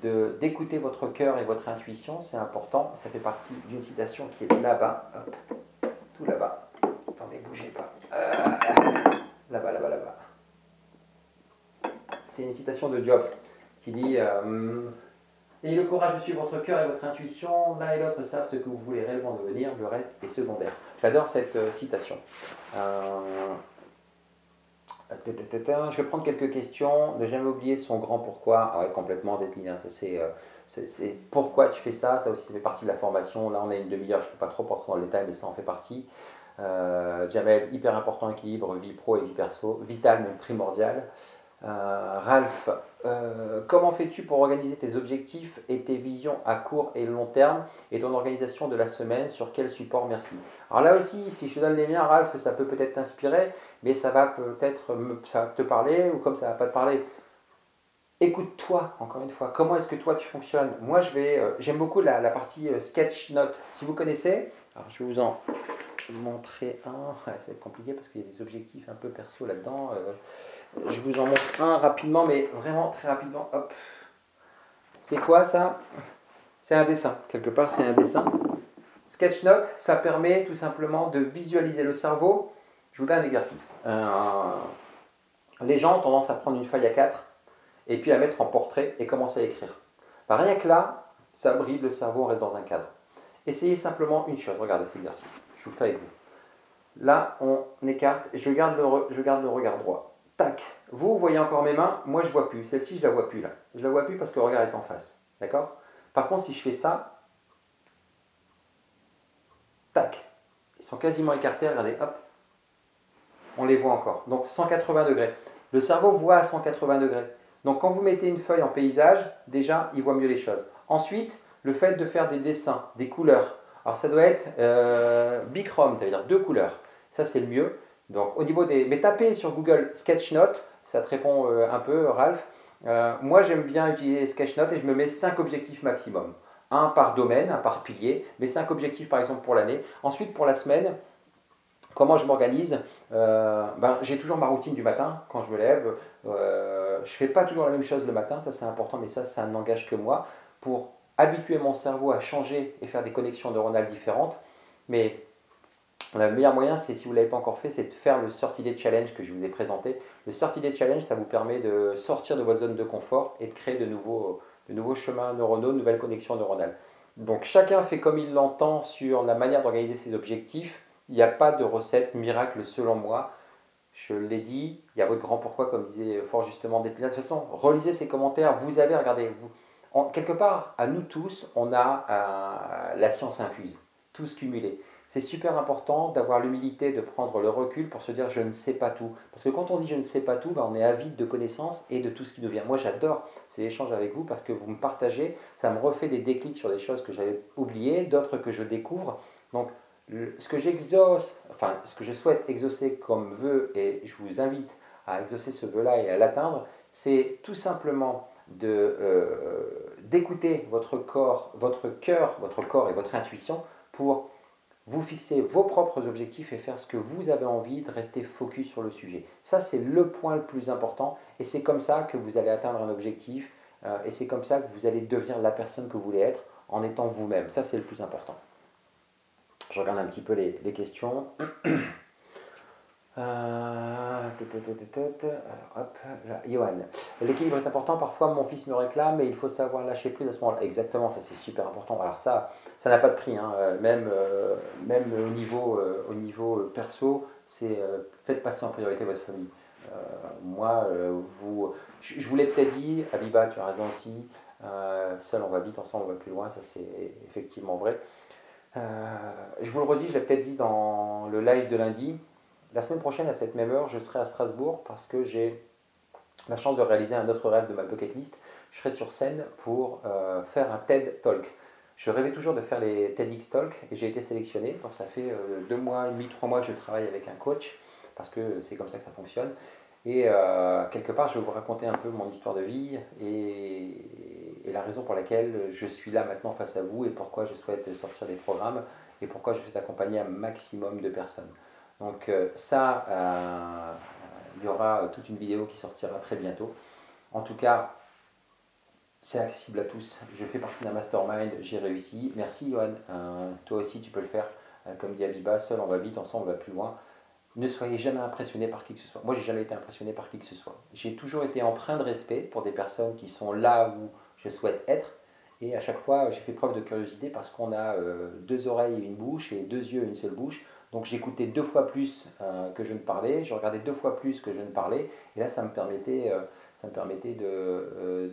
[0.00, 2.92] d'écouter votre cœur et votre intuition, c'est important.
[2.94, 5.10] Ça fait partie d'une citation qui est là-bas,
[6.16, 6.70] tout là-bas.
[7.08, 7.92] Attendez, bougez pas.
[8.12, 8.32] Euh,
[9.50, 10.16] là-bas, là-bas, là-bas.
[12.26, 13.26] C'est une citation de Jobs
[13.82, 14.88] qui dit euh,
[15.64, 17.76] Ayez le courage de suivre votre cœur et votre intuition.
[17.80, 20.72] L'un et l'autre savent ce que vous voulez réellement devenir, le reste est secondaire.
[21.02, 22.16] J'adore cette euh, citation.
[25.10, 27.16] Je vais prendre quelques questions.
[27.18, 28.72] Ne jamais oublier son grand pourquoi.
[28.74, 29.72] Ah complètement décliné.
[29.78, 30.28] Ça, euh,
[30.66, 32.18] c'est, pourquoi tu fais ça.
[32.18, 33.48] Ça aussi, ça fait partie de la formation.
[33.50, 34.20] Là, on a une demi-heure.
[34.20, 36.06] Je ne peux pas trop rentrer dans le détail, mais ça en fait partie.
[36.60, 39.80] Euh, Jamel, hyper important équilibre vie pro et vie perso.
[39.82, 41.04] Vital, même primordial.
[41.64, 42.68] Euh, Ralph,
[43.04, 47.64] euh, comment fais-tu pour organiser tes objectifs et tes visions à court et long terme
[47.92, 49.28] et ton organisation de la semaine?
[49.28, 50.06] Sur quel support?
[50.08, 50.36] Merci.
[50.70, 53.94] Alors là aussi, si je te donne les miens, Ralph, ça peut peut-être t'inspirer, mais
[53.94, 54.92] ça va peut-être
[55.54, 57.04] te parler ou comme ça va pas te parler.
[58.20, 59.52] écoute-toi, encore une fois.
[59.54, 60.72] Comment est-ce que toi tu fonctionnes?
[60.80, 63.58] Moi, je euh, j'aime beaucoup la, partie euh, sketch note.
[63.68, 65.40] Si vous connaissez, alors je vous en
[66.12, 67.14] montrer un.
[67.24, 69.92] ça va être compliqué parce qu'il y a des objectifs un peu perso là-dedans.
[69.94, 70.12] Euh,
[70.88, 73.48] je vous en montre un rapidement, mais vraiment très rapidement.
[73.52, 73.72] Hop.
[75.00, 75.78] C'est quoi ça?
[76.60, 77.18] C'est un dessin.
[77.28, 78.24] Quelque part, c'est un dessin.
[79.06, 82.52] Sketch note, ça permet tout simplement de visualiser le cerveau.
[82.92, 83.74] Je vous donne un exercice.
[85.62, 87.24] les gens ont tendance à prendre une feuille à 4
[87.86, 89.74] et puis à mettre en portrait et commencer à écrire.
[90.28, 92.86] Rien que là, ça brille le cerveau, on reste dans un cadre.
[93.48, 96.08] Essayez simplement une chose, regardez cet exercice, je vous le fais avec vous.
[97.00, 100.14] Là, on écarte, je garde le, je garde le regard droit.
[100.36, 102.62] Tac, vous, voyez encore mes mains, moi je vois plus.
[102.62, 103.48] Celle-ci, je la vois plus là.
[103.74, 105.18] Je la vois plus parce que le regard est en face.
[105.40, 105.78] D'accord?
[106.12, 107.22] Par contre, si je fais ça,
[109.94, 110.22] tac,
[110.78, 112.16] ils sont quasiment écartés, regardez, hop,
[113.56, 114.24] on les voit encore.
[114.26, 115.34] Donc 180 degrés.
[115.72, 117.34] Le cerveau voit à 180 degrés.
[117.64, 120.70] Donc quand vous mettez une feuille en paysage, déjà, il voit mieux les choses.
[120.88, 123.58] Ensuite, le fait de faire des dessins, des couleurs.
[123.84, 126.80] Alors ça doit être euh, bichrome, c'est-à-dire deux couleurs.
[127.10, 127.78] Ça, c'est le mieux.
[128.08, 128.86] Donc au niveau des...
[128.86, 132.48] Mais tapez sur Google Sketchnote, ça te répond euh, un peu, Ralph.
[132.86, 136.32] Euh, moi, j'aime bien utiliser Sketchnote et je me mets cinq objectifs maximum.
[136.70, 139.82] Un par domaine, un par pilier, mais cinq objectifs par exemple pour l'année.
[140.02, 140.94] Ensuite, pour la semaine,
[141.94, 142.78] Comment je m'organise?
[143.12, 145.94] Euh, ben, J'ai toujours ma routine du matin quand je me lève.
[146.24, 149.24] Je ne fais pas toujours la même chose le matin, ça c'est important, mais ça,
[149.24, 150.28] ça n'engage que moi.
[150.60, 154.36] Pour habituer mon cerveau à changer et faire des connexions neuronales différentes.
[154.88, 155.20] Mais
[156.14, 158.28] le meilleur moyen, c'est si vous ne l'avez pas encore fait, c'est de faire le
[158.28, 159.98] 30 Day Challenge que je vous ai présenté.
[160.26, 163.48] Le 30 Day Challenge, ça vous permet de sortir de votre zone de confort et
[163.48, 166.78] de créer de nouveaux, de nouveaux chemins neuronaux, de nouvelles connexions neuronales.
[167.18, 170.82] Donc chacun fait comme il l'entend sur la manière d'organiser ses objectifs.
[171.08, 173.32] Il n'y a pas de recette miracle selon moi.
[173.92, 177.08] Je l'ai dit, il y a votre grand pourquoi, comme disait fort justement Dételina.
[177.08, 178.60] De toute façon, relisez ces commentaires.
[178.60, 179.50] Vous avez, regardez, vous,
[180.12, 183.78] quelque part, à nous tous, on a euh, la science infuse,
[184.12, 184.80] tous cumulés.
[185.06, 188.74] C'est super important d'avoir l'humilité de prendre le recul pour se dire je ne sais
[188.74, 189.16] pas tout.
[189.32, 191.24] Parce que quand on dit je ne sais pas tout, ben, on est avide de
[191.24, 192.64] connaissances et de tout ce qui nous vient.
[192.64, 196.18] Moi j'adore ces échanges avec vous parce que vous me partagez, ça me refait des
[196.18, 199.18] déclics sur des choses que j'avais oubliées, d'autres que je découvre.
[199.54, 199.70] Donc
[200.36, 204.76] ce que j'exauce, enfin ce que je souhaite exaucer comme vœu, et je vous invite
[205.06, 208.27] à exaucer ce vœu-là et à l'atteindre, c'est tout simplement
[208.62, 214.30] euh, d'écouter votre corps, votre cœur, votre corps et votre intuition pour
[214.86, 218.70] vous fixer vos propres objectifs et faire ce que vous avez envie de rester focus
[218.70, 219.24] sur le sujet.
[219.42, 222.80] Ça, c'est le point le plus important et c'est comme ça que vous allez atteindre
[222.80, 223.52] un objectif
[223.84, 226.44] euh, et c'est comme ça que vous allez devenir la personne que vous voulez être
[226.68, 227.50] en étant vous-même.
[227.50, 228.34] Ça, c'est le plus important.
[229.70, 231.26] Je regarde un petit peu les, questions.
[233.18, 234.28] Euh,
[235.74, 236.76] alors, Johan.
[237.20, 237.96] L'équilibre est important.
[237.96, 240.62] Parfois, mon fils me réclame, mais il faut savoir lâcher prise à ce moment-là.
[240.62, 242.00] Exactement, ça c'est super important.
[242.00, 243.36] Alors ça, ça n'a pas de prix.
[243.36, 243.52] Hein.
[243.56, 247.80] Euh, même, euh, même au niveau, au niveau perso, c'est
[248.24, 249.48] faites passer en priorité votre famille.
[250.42, 250.86] moi,
[251.40, 254.28] vous, je, je vous l'ai peut-être dit, Abiba, tu as raison aussi.
[255.18, 256.48] seul, on va vite, ensemble, on va plus loin.
[256.48, 256.86] Ça, c'est
[257.26, 257.98] effectivement vrai.
[258.74, 262.20] Je vous le redis, je l'ai peut-être dit dans le live de lundi.
[262.74, 265.62] La semaine prochaine, à cette même heure, je serai à Strasbourg parce que j'ai
[266.48, 268.38] la chance de réaliser un autre rêve de ma bucket list.
[268.70, 271.50] Je serai sur scène pour euh, faire un TED Talk.
[271.96, 274.78] Je rêvais toujours de faire les TEDx Talk et j'ai été sélectionné.
[274.82, 277.78] Donc ça fait euh, deux mois demi, trois mois que je travaille avec un coach
[278.14, 279.54] parce que c'est comme ça que ça fonctionne.
[280.04, 280.26] Et
[280.90, 285.02] quelque part, je vais vous raconter un peu mon histoire de vie et la raison
[285.02, 288.36] pour laquelle je suis là maintenant face à vous et pourquoi je souhaite sortir des
[288.36, 288.84] programmes
[289.20, 291.50] et pourquoi je souhaite accompagner un maximum de personnes.
[292.00, 293.92] Donc euh, ça, euh,
[294.58, 296.74] il y aura toute une vidéo qui sortira très bientôt.
[297.32, 297.94] En tout cas,
[299.20, 300.18] c'est accessible à tous.
[300.34, 302.32] Je fais partie d'un mastermind, j'ai réussi.
[302.36, 304.48] Merci Johan, euh, toi aussi tu peux le faire.
[304.98, 306.98] comme dit Abiba, seul on va vite, ensemble on va plus loin.
[307.56, 309.20] Ne soyez jamais impressionné par qui que ce soit.
[309.24, 310.76] Moi, j'ai jamais été impressionné par qui que ce soit.
[310.92, 314.84] J'ai toujours été empreint de respect pour des personnes qui sont là où je souhaite
[314.86, 315.14] être.
[315.60, 318.94] Et à chaque fois, j'ai fait preuve de curiosité parce qu'on a euh, deux oreilles
[318.94, 320.64] et une bouche, et deux yeux et une seule bouche.
[320.92, 324.40] Donc j'écoutais deux fois plus euh, que je ne parlais, je regardais deux fois plus
[324.40, 326.40] que je ne parlais, et là ça me permettait, euh,
[326.74, 327.36] ça me permettait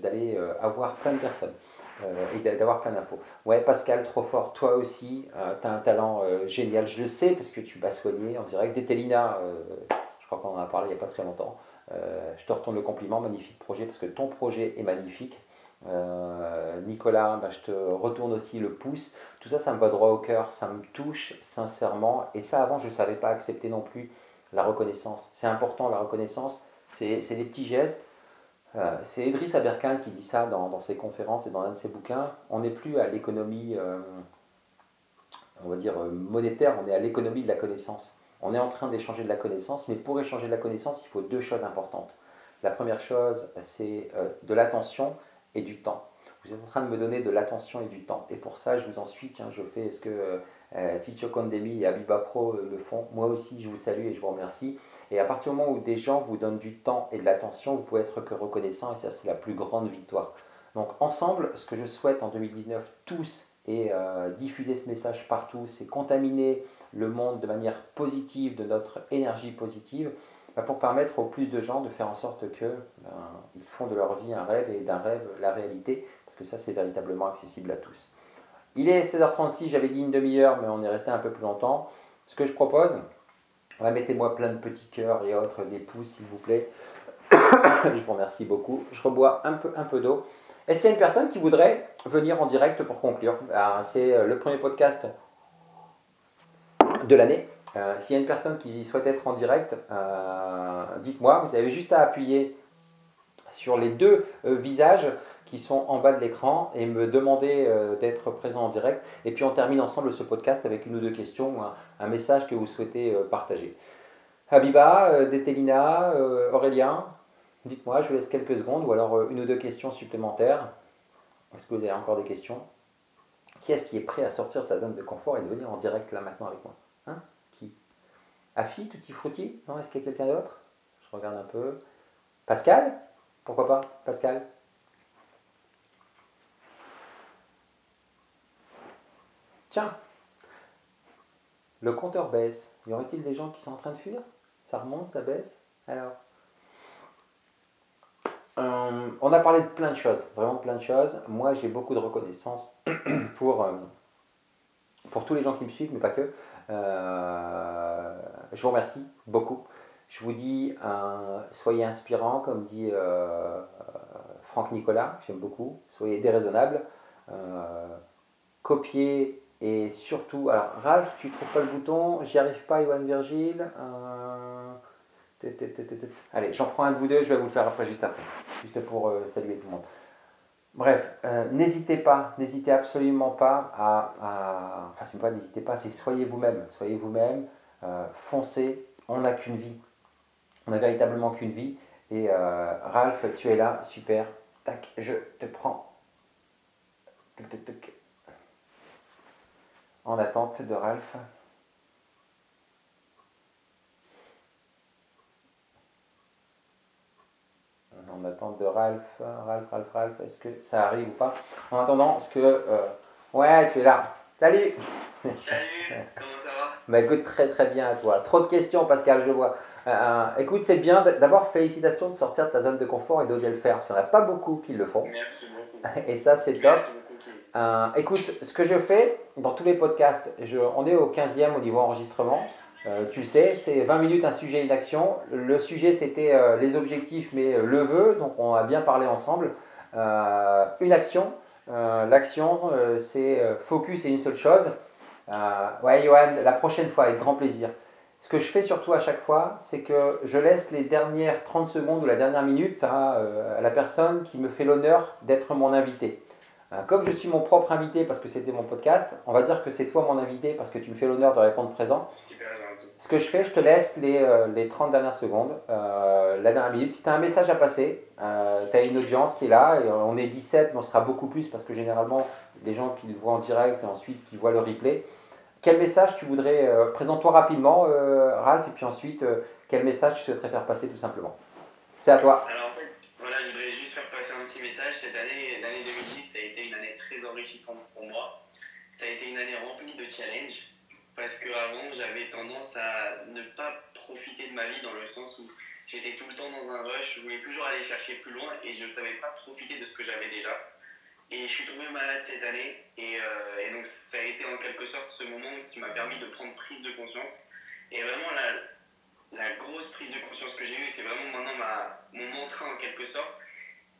[0.01, 1.53] d'aller avoir plein de personnes
[2.35, 3.19] et d'avoir plein d'infos.
[3.45, 5.27] Ouais, Pascal, trop fort, toi aussi,
[5.61, 8.75] tu as un talent génial, je le sais parce que tu basconnier en direct.
[8.75, 9.39] Dételina,
[10.19, 11.57] je crois qu'on en a parlé il n'y a pas très longtemps.
[11.89, 15.39] je te retourne le compliment, magnifique projet parce que ton projet est magnifique.
[15.87, 19.15] Euh, Nicolas, bah, je te retourne aussi le pouce.
[19.39, 22.29] Tout ça, ça me va droit au cœur, ça me touche sincèrement.
[22.33, 24.11] Et ça, avant, je ne savais pas accepter non plus
[24.53, 25.29] la reconnaissance.
[25.33, 26.63] C'est important, la reconnaissance.
[26.87, 28.05] C'est des petits gestes.
[28.75, 31.89] Euh, c'est Idriss Aberkan qui dit ça dans, ses conférences et dans un de ses
[31.89, 32.31] bouquins.
[32.49, 33.99] On n'est plus à l'économie, euh,
[35.63, 38.19] on va dire, monétaire, on est à l'économie de la connaissance.
[38.41, 41.07] On est en train d'échanger de la connaissance, mais pour échanger de la connaissance, il
[41.07, 42.13] faut deux choses importantes.
[42.63, 44.11] La première chose, c'est
[44.43, 45.15] de l'attention
[45.55, 46.05] et du temps.
[46.43, 48.27] Vous êtes en train de me donner de l'attention et du temps.
[48.29, 49.31] Et pour ça, je vous en suis.
[49.31, 50.39] Tiens, je fais ce que
[50.75, 53.07] euh, Ticho Kondemi et Abiba Pro euh, le font.
[53.13, 54.77] Moi aussi, je vous salue et je vous remercie.
[55.09, 57.75] Et à partir du moment où des gens vous donnent du temps et de l'attention,
[57.75, 58.93] vous pouvez être que reconnaissant.
[58.93, 60.35] Et ça, c'est la plus grande victoire.
[60.75, 65.65] Donc, ensemble, ce que je souhaite en 2019, tous, et euh, diffuser ce message partout,
[65.65, 70.11] c'est contaminer le monde de manière positive, de notre énergie positive.
[70.55, 72.65] Bah, pour permettre au plus de gens de faire en sorte que
[72.99, 73.11] ben,
[73.55, 76.57] ils font de leur vie un rêve et d'un rêve la réalité, parce que ça
[76.57, 78.13] c'est véritablement accessible à tous.
[78.77, 81.89] Il est 16h36, j'avais dit une demi-heure, mais on est resté un peu plus longtemps.
[82.25, 82.91] Ce que je propose,
[83.81, 86.69] mettez-moi plein de petits cœurs et autres, des pouces s'il vous plaît.
[87.31, 88.83] je vous remercie beaucoup.
[88.91, 90.23] Je rebois un peu, un peu d'eau.
[90.67, 93.37] Est-ce qu'il y a une personne qui voudrait venir en direct pour conclure?
[93.49, 95.05] Ben, C'est euh, le premier podcast
[97.05, 97.47] de l'année.
[97.75, 101.39] Euh, s'il y a une personne qui souhaite être en direct, euh, dites-moi.
[101.39, 102.57] Vous avez juste à appuyer
[103.49, 105.07] sur les deux euh, visages
[105.45, 109.05] qui sont en bas de l'écran et me demander d'être présent en direct.
[109.25, 111.61] Et puis on termine ensemble ce podcast avec une ou deux questions ou
[111.99, 113.77] un, message que vous souhaitez partager.
[114.49, 116.15] Habiba, Dételina,
[116.51, 117.05] Aurélien,
[117.65, 120.71] dites-moi, je vous laisse quelques secondes ou alors une ou deux questions supplémentaires.
[121.55, 122.63] Est-ce que vous avez encore des questions?
[123.61, 125.69] Qui est-ce qui est prêt à sortir de sa zone de confort et de venir
[125.69, 126.73] en direct là maintenant avec moi?
[127.05, 127.21] Hein?
[128.55, 130.59] Afi, Tutti Frutti Non, est-ce qu'il y a quelqu'un d'autre?
[131.01, 131.79] Je regarde un peu.
[132.45, 132.99] Pascal?
[133.43, 134.45] Pourquoi pas Pascal?
[139.69, 139.93] Tiens,
[141.81, 142.73] le compteur baisse.
[142.87, 144.21] Y aurait-il des gens qui sont en train de fuir?
[144.63, 145.61] Ça remonte, ça baisse?
[145.87, 146.13] Alors?
[148.57, 151.21] Euh, On a parlé de plein de choses, vraiment plein de choses.
[151.27, 152.73] Moi, j'ai beaucoup de reconnaissance
[153.35, 153.73] pour, euh,
[155.15, 156.29] pour tous les gens qui me suivent, mais pas que.
[156.69, 158.19] Euh,
[158.51, 159.65] je vous remercie beaucoup.
[160.09, 163.61] Je vous dis, euh, soyez inspirants, comme dit euh,
[164.41, 165.81] Franck Nicolas, j'aime beaucoup.
[165.87, 166.81] Soyez déraisonnables.
[168.61, 173.71] copiez et surtout, alors Ralph, tu trouves pas le bouton, j'y arrive pas, Iwan Virgile.
[176.33, 178.21] Allez, j'en prends un de vous deux, je vais vous le faire après, juste après,
[178.63, 179.85] juste pour saluer tout le monde.
[180.75, 186.25] Bref, euh, n'hésitez pas, n'hésitez absolument pas à, enfin c'est pas n'hésitez pas, c'est soyez
[186.25, 187.47] vous-même, soyez vous-même,
[187.83, 189.77] euh, foncez, on n'a qu'une vie,
[190.67, 191.77] on n'a véritablement qu'une vie.
[192.11, 194.27] Et euh, Ralph, tu es là, super,
[194.65, 195.93] tac, je te prends,
[200.03, 201.15] en attente de Ralph.
[208.19, 211.33] En attente de Ralph, Ralph, Ralph, Ralph, est-ce que ça arrive ou pas
[211.71, 212.39] En attendant, est-ce que...
[212.39, 212.87] Euh,
[213.33, 214.13] ouais, tu es là.
[214.39, 214.75] Salut
[215.23, 216.73] Salut, comment ça va?
[216.87, 218.19] Bah, Écoute, très très bien à toi.
[218.19, 219.55] Trop de questions, Pascal, je vois.
[219.87, 221.01] Euh, euh, écoute, c'est bien.
[221.01, 223.75] D'abord, félicitations de sortir de ta zone de confort et d'oser le faire.
[223.75, 225.03] Parce qu'il n'y en a pas beaucoup qui le font.
[225.11, 225.99] Merci beaucoup.
[226.07, 226.79] Et ça, c'est top.
[227.95, 231.59] écoute, ce que je fais dans tous les podcasts, je, on est au 15e au
[231.59, 232.45] niveau enregistrement.
[232.87, 235.15] Euh, tu sais, c'est 20 minutes un sujet, une action.
[235.31, 239.07] Le sujet, c'était euh, les objectifs, mais euh, le vœu, donc on a bien parlé
[239.07, 239.51] ensemble.
[240.81, 241.31] une action,
[241.67, 242.59] l'action,
[242.99, 244.71] c'est focus et une seule chose.
[245.83, 247.69] ouais, Johan, la prochaine fois, avec grand plaisir.
[248.19, 251.69] Ce que je fais surtout à chaque fois, c'est que je laisse les dernières 30
[251.69, 253.21] secondes ou la dernière minute à
[253.61, 256.21] la personne qui me fait l'honneur d'être mon invité.
[256.87, 259.69] Comme je suis mon propre invité parce que c'était mon podcast, on va dire que
[259.69, 262.07] c'est toi mon invité parce que tu me fais l'honneur de répondre présent.
[262.97, 266.51] Ce que je fais, je te laisse les, euh, les 30 dernières secondes, euh, la
[266.51, 266.91] dernière minute.
[266.91, 269.79] Si tu as un message à passer, euh, tu as une audience qui est là,
[269.79, 272.27] et on est 17, mais on sera beaucoup plus parce que généralement,
[272.63, 275.05] les gens qui le voient en direct et ensuite qui voient le replay.
[275.61, 277.87] Quel message tu voudrais, présente-toi rapidement,
[278.43, 279.25] Ralph, et puis ensuite,
[279.67, 281.35] quel message tu souhaiterais faire passer tout simplement?
[281.99, 282.45] C'est à toi.
[282.47, 282.85] Alors en fait,
[283.19, 284.93] voilà, je voudrais juste faire passer un petit message.
[284.93, 286.95] Cette année, l'année 2018, ça a été une année
[287.25, 288.49] très enrichissante pour moi.
[288.91, 290.63] Ça a été une année remplie de challenges
[291.15, 295.49] parce qu'avant j'avais tendance à ne pas profiter de ma vie dans le sens où
[295.87, 298.73] j'étais tout le temps dans un rush, je voulais toujours aller chercher plus loin et
[298.73, 300.49] je ne savais pas profiter de ce que j'avais déjà.
[301.31, 304.57] Et je suis tombé malade cette année et, euh, et, donc ça a été en
[304.57, 307.35] quelque sorte ce moment qui m'a permis de prendre prise de conscience.
[307.91, 308.31] Et vraiment
[309.31, 312.77] la, grosse prise de conscience que j'ai eue, c'est vraiment maintenant ma, mon mantra en
[312.77, 313.37] quelque sorte,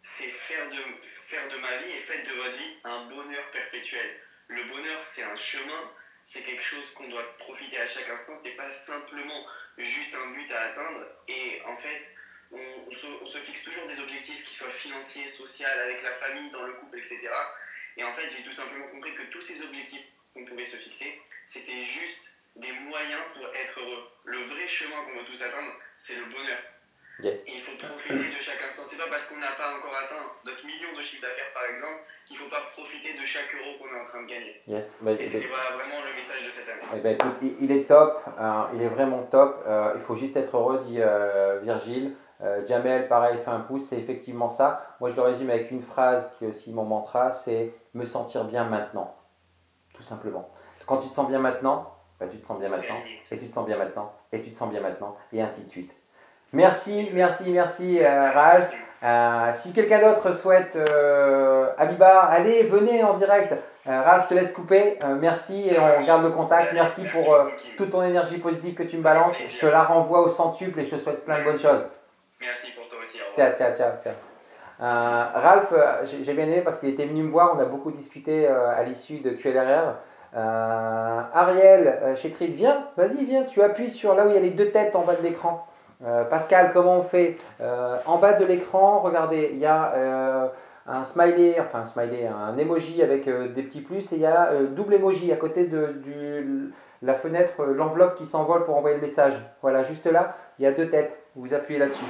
[0.06, 4.20] c'est faire de, faire de ma vie et faites de votre vie un bonheur perpétuel.
[4.48, 5.92] Le bonheur c'est un chemin,
[6.26, 8.36] c'est quelque chose qu'on doit profiter à chaque instant.
[8.36, 9.46] C'est pas simplement
[9.80, 11.06] juste un but à atteindre.
[11.28, 12.16] Et en fait,
[12.52, 16.74] on, se, fixe toujours des objectifs qui soient financiers, sociaux, avec la famille, dans le
[16.74, 17.28] couple, etc.
[17.98, 21.20] Et en fait, j'ai tout simplement compris que tous ces objectifs qu'on pouvait se fixer,
[21.48, 24.08] c'était juste des moyens pour être heureux.
[24.26, 26.60] Le vrai chemin qu'on veut tous atteindre, c'est le bonheur.
[27.24, 28.84] Et il faut profiter de chaque instant.
[28.84, 32.04] C'est pas parce qu'on n'a pas encore atteint notre million de chiffre d'affaires, par exemple,
[32.26, 34.62] qu'il ne faut pas profiter de chaque euro qu'on est en train de gagner.
[34.68, 34.98] Yes.
[35.02, 36.82] Bah, et c'était vraiment le message de cette année.
[36.94, 39.64] Eh ben, écoute, il est top, hein, il est vraiment top.
[39.66, 42.16] Euh, il faut juste être heureux, dit euh, Virgile.
[42.42, 44.98] Euh, Jamel, pareil, fait un pouce, c'est effectivement ça.
[45.00, 48.44] Moi, je le résume avec une phrase qui est aussi mon mantra, c'est me sentir
[48.44, 49.16] bien maintenant.
[49.94, 50.50] Tout simplement.
[50.86, 52.98] Quand tu te sens bien maintenant, bah, tu te sens bien maintenant,
[53.32, 55.70] et tu te sens bien maintenant, et tu te sens bien maintenant, et ainsi de
[55.70, 55.96] suite.
[56.54, 58.70] Merci, merci, merci euh, Ralph.
[59.04, 63.54] Euh, si quelqu'un d'autre souhaite euh, Abiba, allez, venez en direct.
[63.86, 64.98] Ralph, je te laisse couper.
[65.20, 66.74] merci et on garde le contact.
[66.74, 67.38] Merci pour
[67.78, 69.36] toute ton énergie positive que tu me balances.
[69.38, 71.86] Je te la renvoie au centuple et je te souhaite plein de bonnes choses.
[72.42, 73.20] Merci pour toi aussi.
[73.36, 74.16] Tiens, tiens, tiens, tiens.
[74.80, 75.72] Ralph,
[76.04, 77.54] j'ai bien aimé parce qu'il était venu me voir.
[77.56, 79.94] On a beaucoup discuté à l'issue de QLRR.
[80.34, 83.44] Ariel, chez Trid, viens, vas-y, viens.
[83.44, 85.68] Tu appuies sur là où il y a les deux têtes en bas de l'écran.
[86.06, 90.48] Euh, Pascal, comment on fait euh, En bas de l'écran, regardez, il y a euh,
[90.86, 94.54] un smiley, enfin un smiley, un emoji avec des petits plus et il y a
[94.64, 99.34] double emoji à côté de la fenêtre, l'enveloppe qui s'envole pour envoyer le message.
[99.62, 101.18] Voilà, juste là, il y a deux têtes.
[101.36, 102.06] Vous appuyez là-dessus.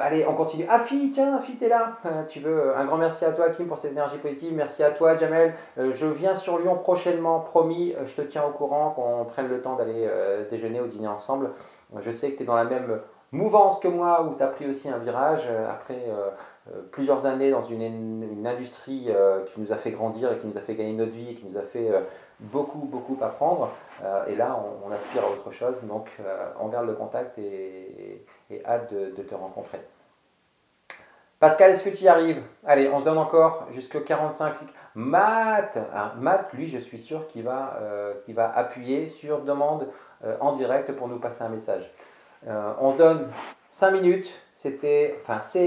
[0.00, 0.64] Allez, on continue.
[0.68, 1.98] Afi, tiens, Afi, t'es là.
[2.28, 4.52] tu veux un grand merci à toi, Kim, pour cette énergie positive.
[4.54, 5.54] Merci à toi, Jamel.
[5.76, 7.96] je viens sur Lyon prochainement, promis.
[8.04, 10.08] je te tiens au courant qu'on prenne le temps d'aller
[10.48, 11.50] déjeuner ou dîner ensemble.
[11.96, 13.00] Je sais que tu es dans la même
[13.32, 16.30] mouvance que moi où tu as pris aussi un virage euh, après euh,
[16.70, 17.82] euh, plusieurs années dans une,
[18.22, 19.10] une industrie
[19.46, 21.46] qui nous a fait grandir et qui nous a fait gagner notre vie et qui
[21.46, 21.90] nous a fait
[22.40, 23.70] beaucoup, beaucoup apprendre.
[24.26, 25.82] et là, on, aspire à autre chose.
[25.84, 26.08] Donc,
[26.60, 28.24] on garde le contact et,
[28.66, 29.80] hâte de, te rencontrer.
[31.40, 32.42] Pascal, est-ce que tu y arrives?
[32.66, 34.54] Allez, on se donne encore jusqu'à 45.
[34.94, 37.78] Matt, ah, Matt, lui, je suis sûr qu'il va,
[38.28, 39.88] va appuyer sur demande
[40.24, 41.90] euh, en direct pour nous passer un message.
[42.46, 43.28] Euh, on se donne
[43.68, 44.30] 5 minutes.
[44.54, 44.82] C'est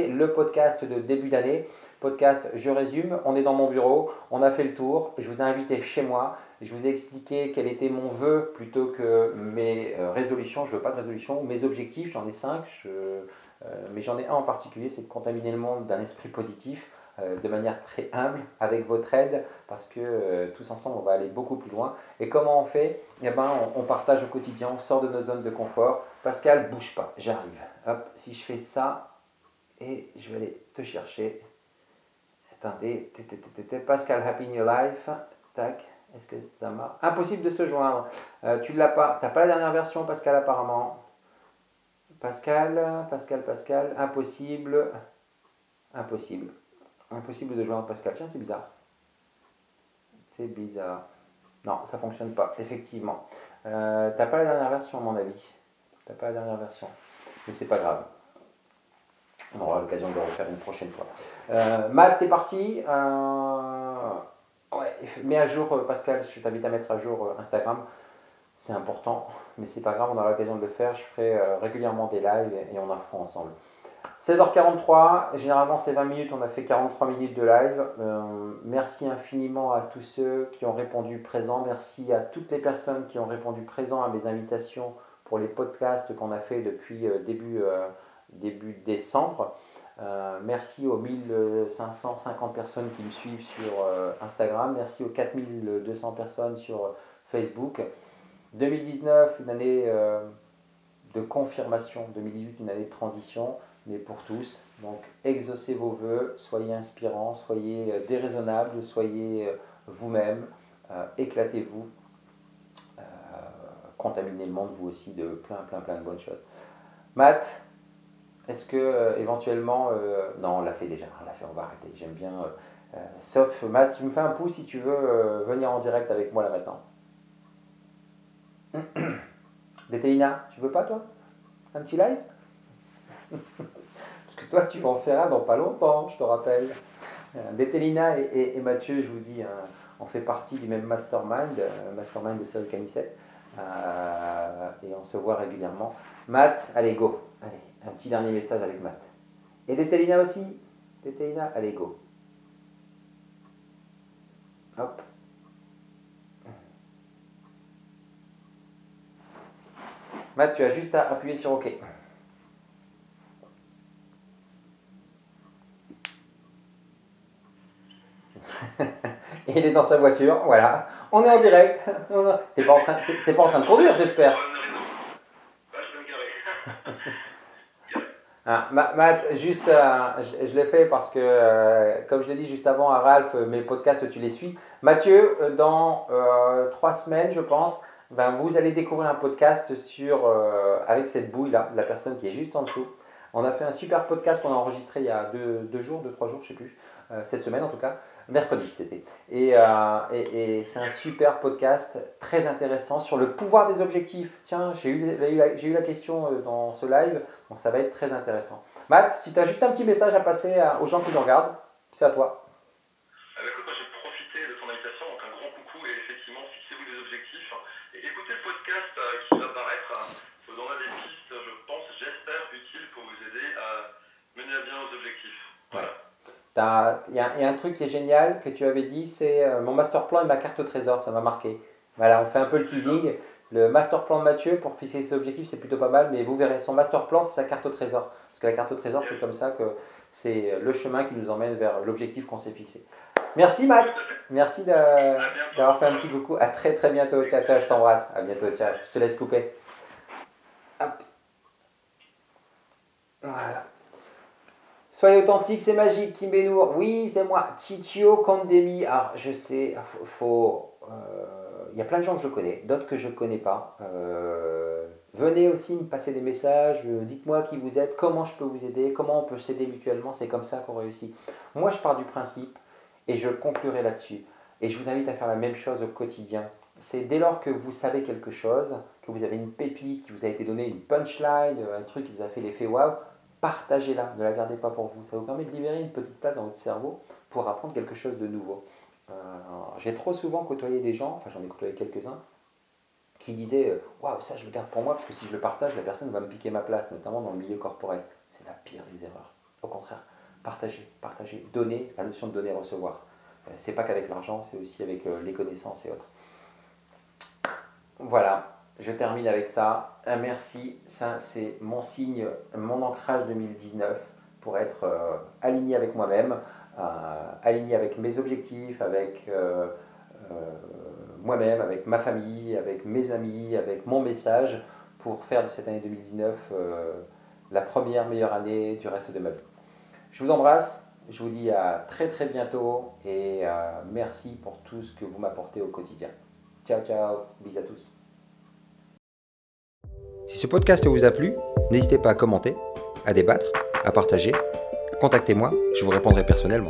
[0.08, 1.68] le podcast de début d'année.
[2.02, 3.20] Podcast, je résume.
[3.24, 4.12] On est dans mon bureau.
[4.32, 5.14] On a fait le tour.
[5.18, 6.38] Je vous ai invité chez moi.
[6.62, 10.66] Je vous ai expliqué quel était mon vœu plutôt que mes euh, résolutions.
[10.66, 11.44] Je veux pas de résolution.
[11.44, 12.86] Mes objectifs, j'en ai 5.
[13.94, 17.01] mais j'en ai un en particulier, c'est de contaminer le monde d'un esprit positif euh,
[17.20, 21.28] de manière très humble avec votre aide parce que euh, tous ensemble on va aller
[21.28, 21.96] beaucoup plus loin.
[22.20, 23.04] Et comment on fait?
[23.22, 26.06] Eh ben, on, partage au quotidien, on sort de nos zones de confort.
[26.24, 27.60] Pascal, bouge pas, j'arrive.
[27.88, 29.12] Hop, si je fais ça
[29.80, 31.44] et je vais aller te chercher.
[32.54, 33.12] Attendez,
[33.86, 35.10] Pascal Happy New Life.
[35.54, 36.98] Tac, est-ce que ça marche?
[37.02, 38.08] Impossible de se joindre.
[38.44, 39.18] Euh, tu l'as pas.
[39.20, 41.04] T'as pas la dernière version, Pascal, apparemment.
[42.20, 44.92] Pascal, Pascal, Pascal, impossible.
[45.94, 46.52] Impossible.
[47.12, 48.14] Impossible de joindre Pascal.
[48.16, 48.68] Tiens, c'est bizarre.
[50.28, 51.04] C'est bizarre.
[51.66, 53.28] Non, ça fonctionne pas, effectivement.
[53.66, 55.54] Euh, T'as pas la dernière version, à mon avis.
[56.06, 56.88] T'as pas la dernière version.
[57.46, 58.04] Mais c'est pas grave.
[59.54, 61.06] On aura l'occasion de le refaire une prochaine fois.
[61.50, 62.82] Euh, Matt, t'es parti.
[62.88, 64.14] Euh,
[64.72, 67.84] ouais, mets à jour, Pascal, je t'invite à mettre à jour Instagram.
[68.56, 70.94] C'est important, mais c'est pas grave, on aura l'occasion de le faire.
[70.94, 73.52] Je ferai régulièrement des lives et on en fera ensemble.
[74.22, 77.84] 16h43, généralement c'est 20 minutes, on a fait 43 minutes de live.
[78.00, 81.64] Euh, merci infiniment à tous ceux qui ont répondu présent.
[81.66, 84.94] Merci à toutes les personnes qui ont répondu présent à mes invitations
[85.24, 87.88] pour les podcasts qu'on a fait depuis euh, début, euh,
[88.34, 89.56] début décembre.
[90.44, 93.86] merci aux 1550 personnes qui me suivent sur
[94.22, 94.74] Instagram.
[94.78, 96.96] Merci aux 4200 personnes sur
[97.26, 97.82] Facebook.
[98.54, 99.92] 2019, une année
[101.14, 102.08] de confirmation.
[102.16, 104.64] 2018, une année de transition mais pour tous.
[104.82, 109.56] Donc exaucez vos voeux, soyez inspirants, soyez euh, déraisonnables, soyez euh,
[109.88, 110.46] vous-même,
[110.92, 111.90] euh, éclatez-vous,
[113.98, 116.42] contaminez le monde vous aussi de plein plein plein de bonnes choses.
[117.14, 117.62] Matt,
[118.48, 119.92] est-ce que éventuellement,
[120.40, 122.32] non on l'a fait déjà, on l'a fait, on va arrêter, j'aime bien,
[123.20, 126.42] sauf Matt, tu me fais un pouce si tu veux venir en direct avec moi
[126.42, 126.82] là maintenant.
[129.92, 131.06] Détélina, tu veux pas toi?
[131.76, 132.18] Un petit live?
[133.32, 136.70] Parce que toi, tu m'en feras dans pas longtemps, je te rappelle.
[137.36, 139.68] Euh, et, Mathieu, je vous dis, hein,
[140.00, 143.18] on fait partie du même mastermind, euh, mastermind de Cyril Canissette.
[143.60, 145.94] Euh, et on se voit régulièrement.
[146.28, 147.20] Matt, allez, go.
[147.42, 149.02] Allez, un petit dernier message avec Matt.
[149.68, 150.60] Et Détélina aussi.
[151.04, 152.00] Détélina, allez, go.
[154.78, 155.02] Hop.
[160.38, 161.78] Matt, tu as juste à appuyer sur OK.
[169.48, 170.88] Il est dans sa voiture, voilà.
[171.12, 171.84] On est en direct.
[172.56, 174.38] T'es pas, en train, t'es pas en train de conduire, j'espère.
[178.44, 182.66] Ah, Matt, juste, euh, je, l'ai fait parce que, euh, comme je l'ai dit juste
[182.66, 184.58] avant à Ralph, mes podcasts, tu les suis.
[184.82, 186.08] Mathieu, euh, dans
[186.72, 190.28] trois semaines, je pense, ben, vous allez découvrir un podcast sur,
[190.88, 192.88] avec cette bouille-là, la personne qui est juste en dessous.
[193.34, 196.02] On a fait un super podcast qu'on a enregistré il y a deux, deux jours,
[196.02, 196.76] deux, trois jours, je sais plus,
[197.24, 197.98] cette semaine en tout cas,
[198.30, 199.04] mercredi c'était.
[199.30, 199.54] Et,
[200.12, 204.40] et, c'est un super podcast très intéressant sur le pouvoir des objectifs.
[204.44, 205.06] Tiens, j'ai eu,
[205.64, 208.64] eu la question dans ce live donc ça va être très intéressant.
[208.88, 211.54] Matt, si tu as juste un petit message à passer aux gens qui nous regardent,
[211.92, 212.48] c'est à toi.
[213.36, 216.88] Ben, écoute, moi, j'ai profité de ton invitation, donc un grand coucou et effectivement, fixez-vous
[216.88, 217.52] des objectifs.
[217.92, 219.92] Et écoutez le podcast euh, qui va apparaître,
[220.48, 224.00] vous aurez des pistes, je pense, j'espère, utiles pour vous aider à
[224.40, 225.44] mener à bien vos objectifs.
[225.76, 226.01] Voilà.
[226.58, 229.74] Il y, a un truc qui est génial que tu avais dit, c'est euh, mon
[229.74, 231.62] master plan et ma carte au trésor, ça m'a marqué.
[231.98, 233.14] Voilà, on fait un peu le teasing.
[233.54, 236.36] Le master plan de Mathieu, pour fixer ses objectifs, c'est plutôt pas mal, mais vous
[236.36, 238.10] verrez, son master plan, c'est sa carte au trésor.
[238.10, 239.64] Parce que la carte au trésor, c'est comme ça que
[240.10, 242.86] c'est le chemin qui nous emmène vers l'objectif qu'on s'est fixé.
[243.36, 243.98] Merci Matt,
[244.30, 246.36] merci d'avoir fait un petit coucou.
[246.40, 247.24] À très très bientôt.
[247.26, 248.12] Ciao, ciao, je t'embrasse.
[248.16, 248.74] À bientôt, ciao.
[248.88, 249.54] Je te laisse couper.
[250.82, 251.04] Hop.
[253.22, 253.71] Voilà.
[255.02, 256.76] Soyez authentique, c'est magique, Kim Benour.
[256.78, 257.56] Oui, c'est moi.
[257.58, 258.86] Titio Kandemi.
[258.86, 260.06] Alors, je sais, faut.
[260.06, 261.26] faut euh,
[261.74, 263.78] il y a plein de gens que je connais, d'autres que je ne connais pas.
[263.82, 264.86] Euh,
[265.16, 268.64] venez aussi me passer des messages, euh, dites-moi qui vous êtes, comment je peux vous
[268.64, 271.16] aider, comment on peut s'aider mutuellement, c'est comme ça qu'on réussit.
[271.56, 272.60] Moi, je pars du principe,
[273.08, 274.24] et je conclurai là-dessus,
[274.62, 276.48] et je vous invite à faire la même chose au quotidien.
[276.80, 280.26] C'est dès lors que vous savez quelque chose, que vous avez une pépite qui vous
[280.26, 282.92] a été donnée, une punchline, un truc qui vous a fait l'effet waouh,
[283.42, 285.04] partagez-la, ne la gardez pas pour vous.
[285.04, 288.18] Ça vous permet de libérer une petite place dans votre cerveau pour apprendre quelque chose
[288.18, 288.66] de nouveau.
[289.10, 289.14] Euh,
[289.80, 292.22] j'ai trop souvent côtoyé des gens, enfin j'en ai côtoyé quelques-uns,
[293.20, 295.40] qui disaient euh, Waouh, ça je le garde pour moi parce que si je le
[295.40, 298.04] partage, la personne va me piquer ma place, notamment dans le milieu corporel.
[298.30, 299.34] C'est la pire des erreurs.
[299.64, 300.04] Au contraire,
[300.44, 303.06] partager, partager, donner, la notion de donner, recevoir.
[303.48, 306.06] Euh, c'est pas qu'avec l'argent, c'est aussi avec les connaissances et autres.
[308.00, 310.00] Voilà, je termine avec ça.
[310.06, 312.26] Un merci, ça c'est mon signe,
[312.58, 314.10] mon ancrage 2019
[314.42, 314.86] pour être
[315.42, 316.36] aligné avec moi-même
[317.44, 319.68] aligné avec mes objectifs, avec euh,
[320.32, 320.36] euh,
[321.22, 324.64] moi-même, avec ma famille, avec mes amis, avec mon message
[325.00, 327.02] pour faire de cette année 2019 euh,
[327.52, 329.44] la première meilleure année du reste de ma vie.
[330.12, 333.44] Je vous embrasse, je vous dis à très très bientôt et
[333.92, 336.10] merci pour tout ce que vous m'apportez au quotidien.
[336.66, 338.01] Ciao ciao, bisous à tous.
[340.32, 341.36] Si ce podcast vous a plu,
[341.72, 342.56] n'hésitez pas à commenter,
[343.06, 343.48] à débattre,
[343.84, 344.32] à partager
[345.02, 346.70] contactez-moi, je vous répondrai personnellement.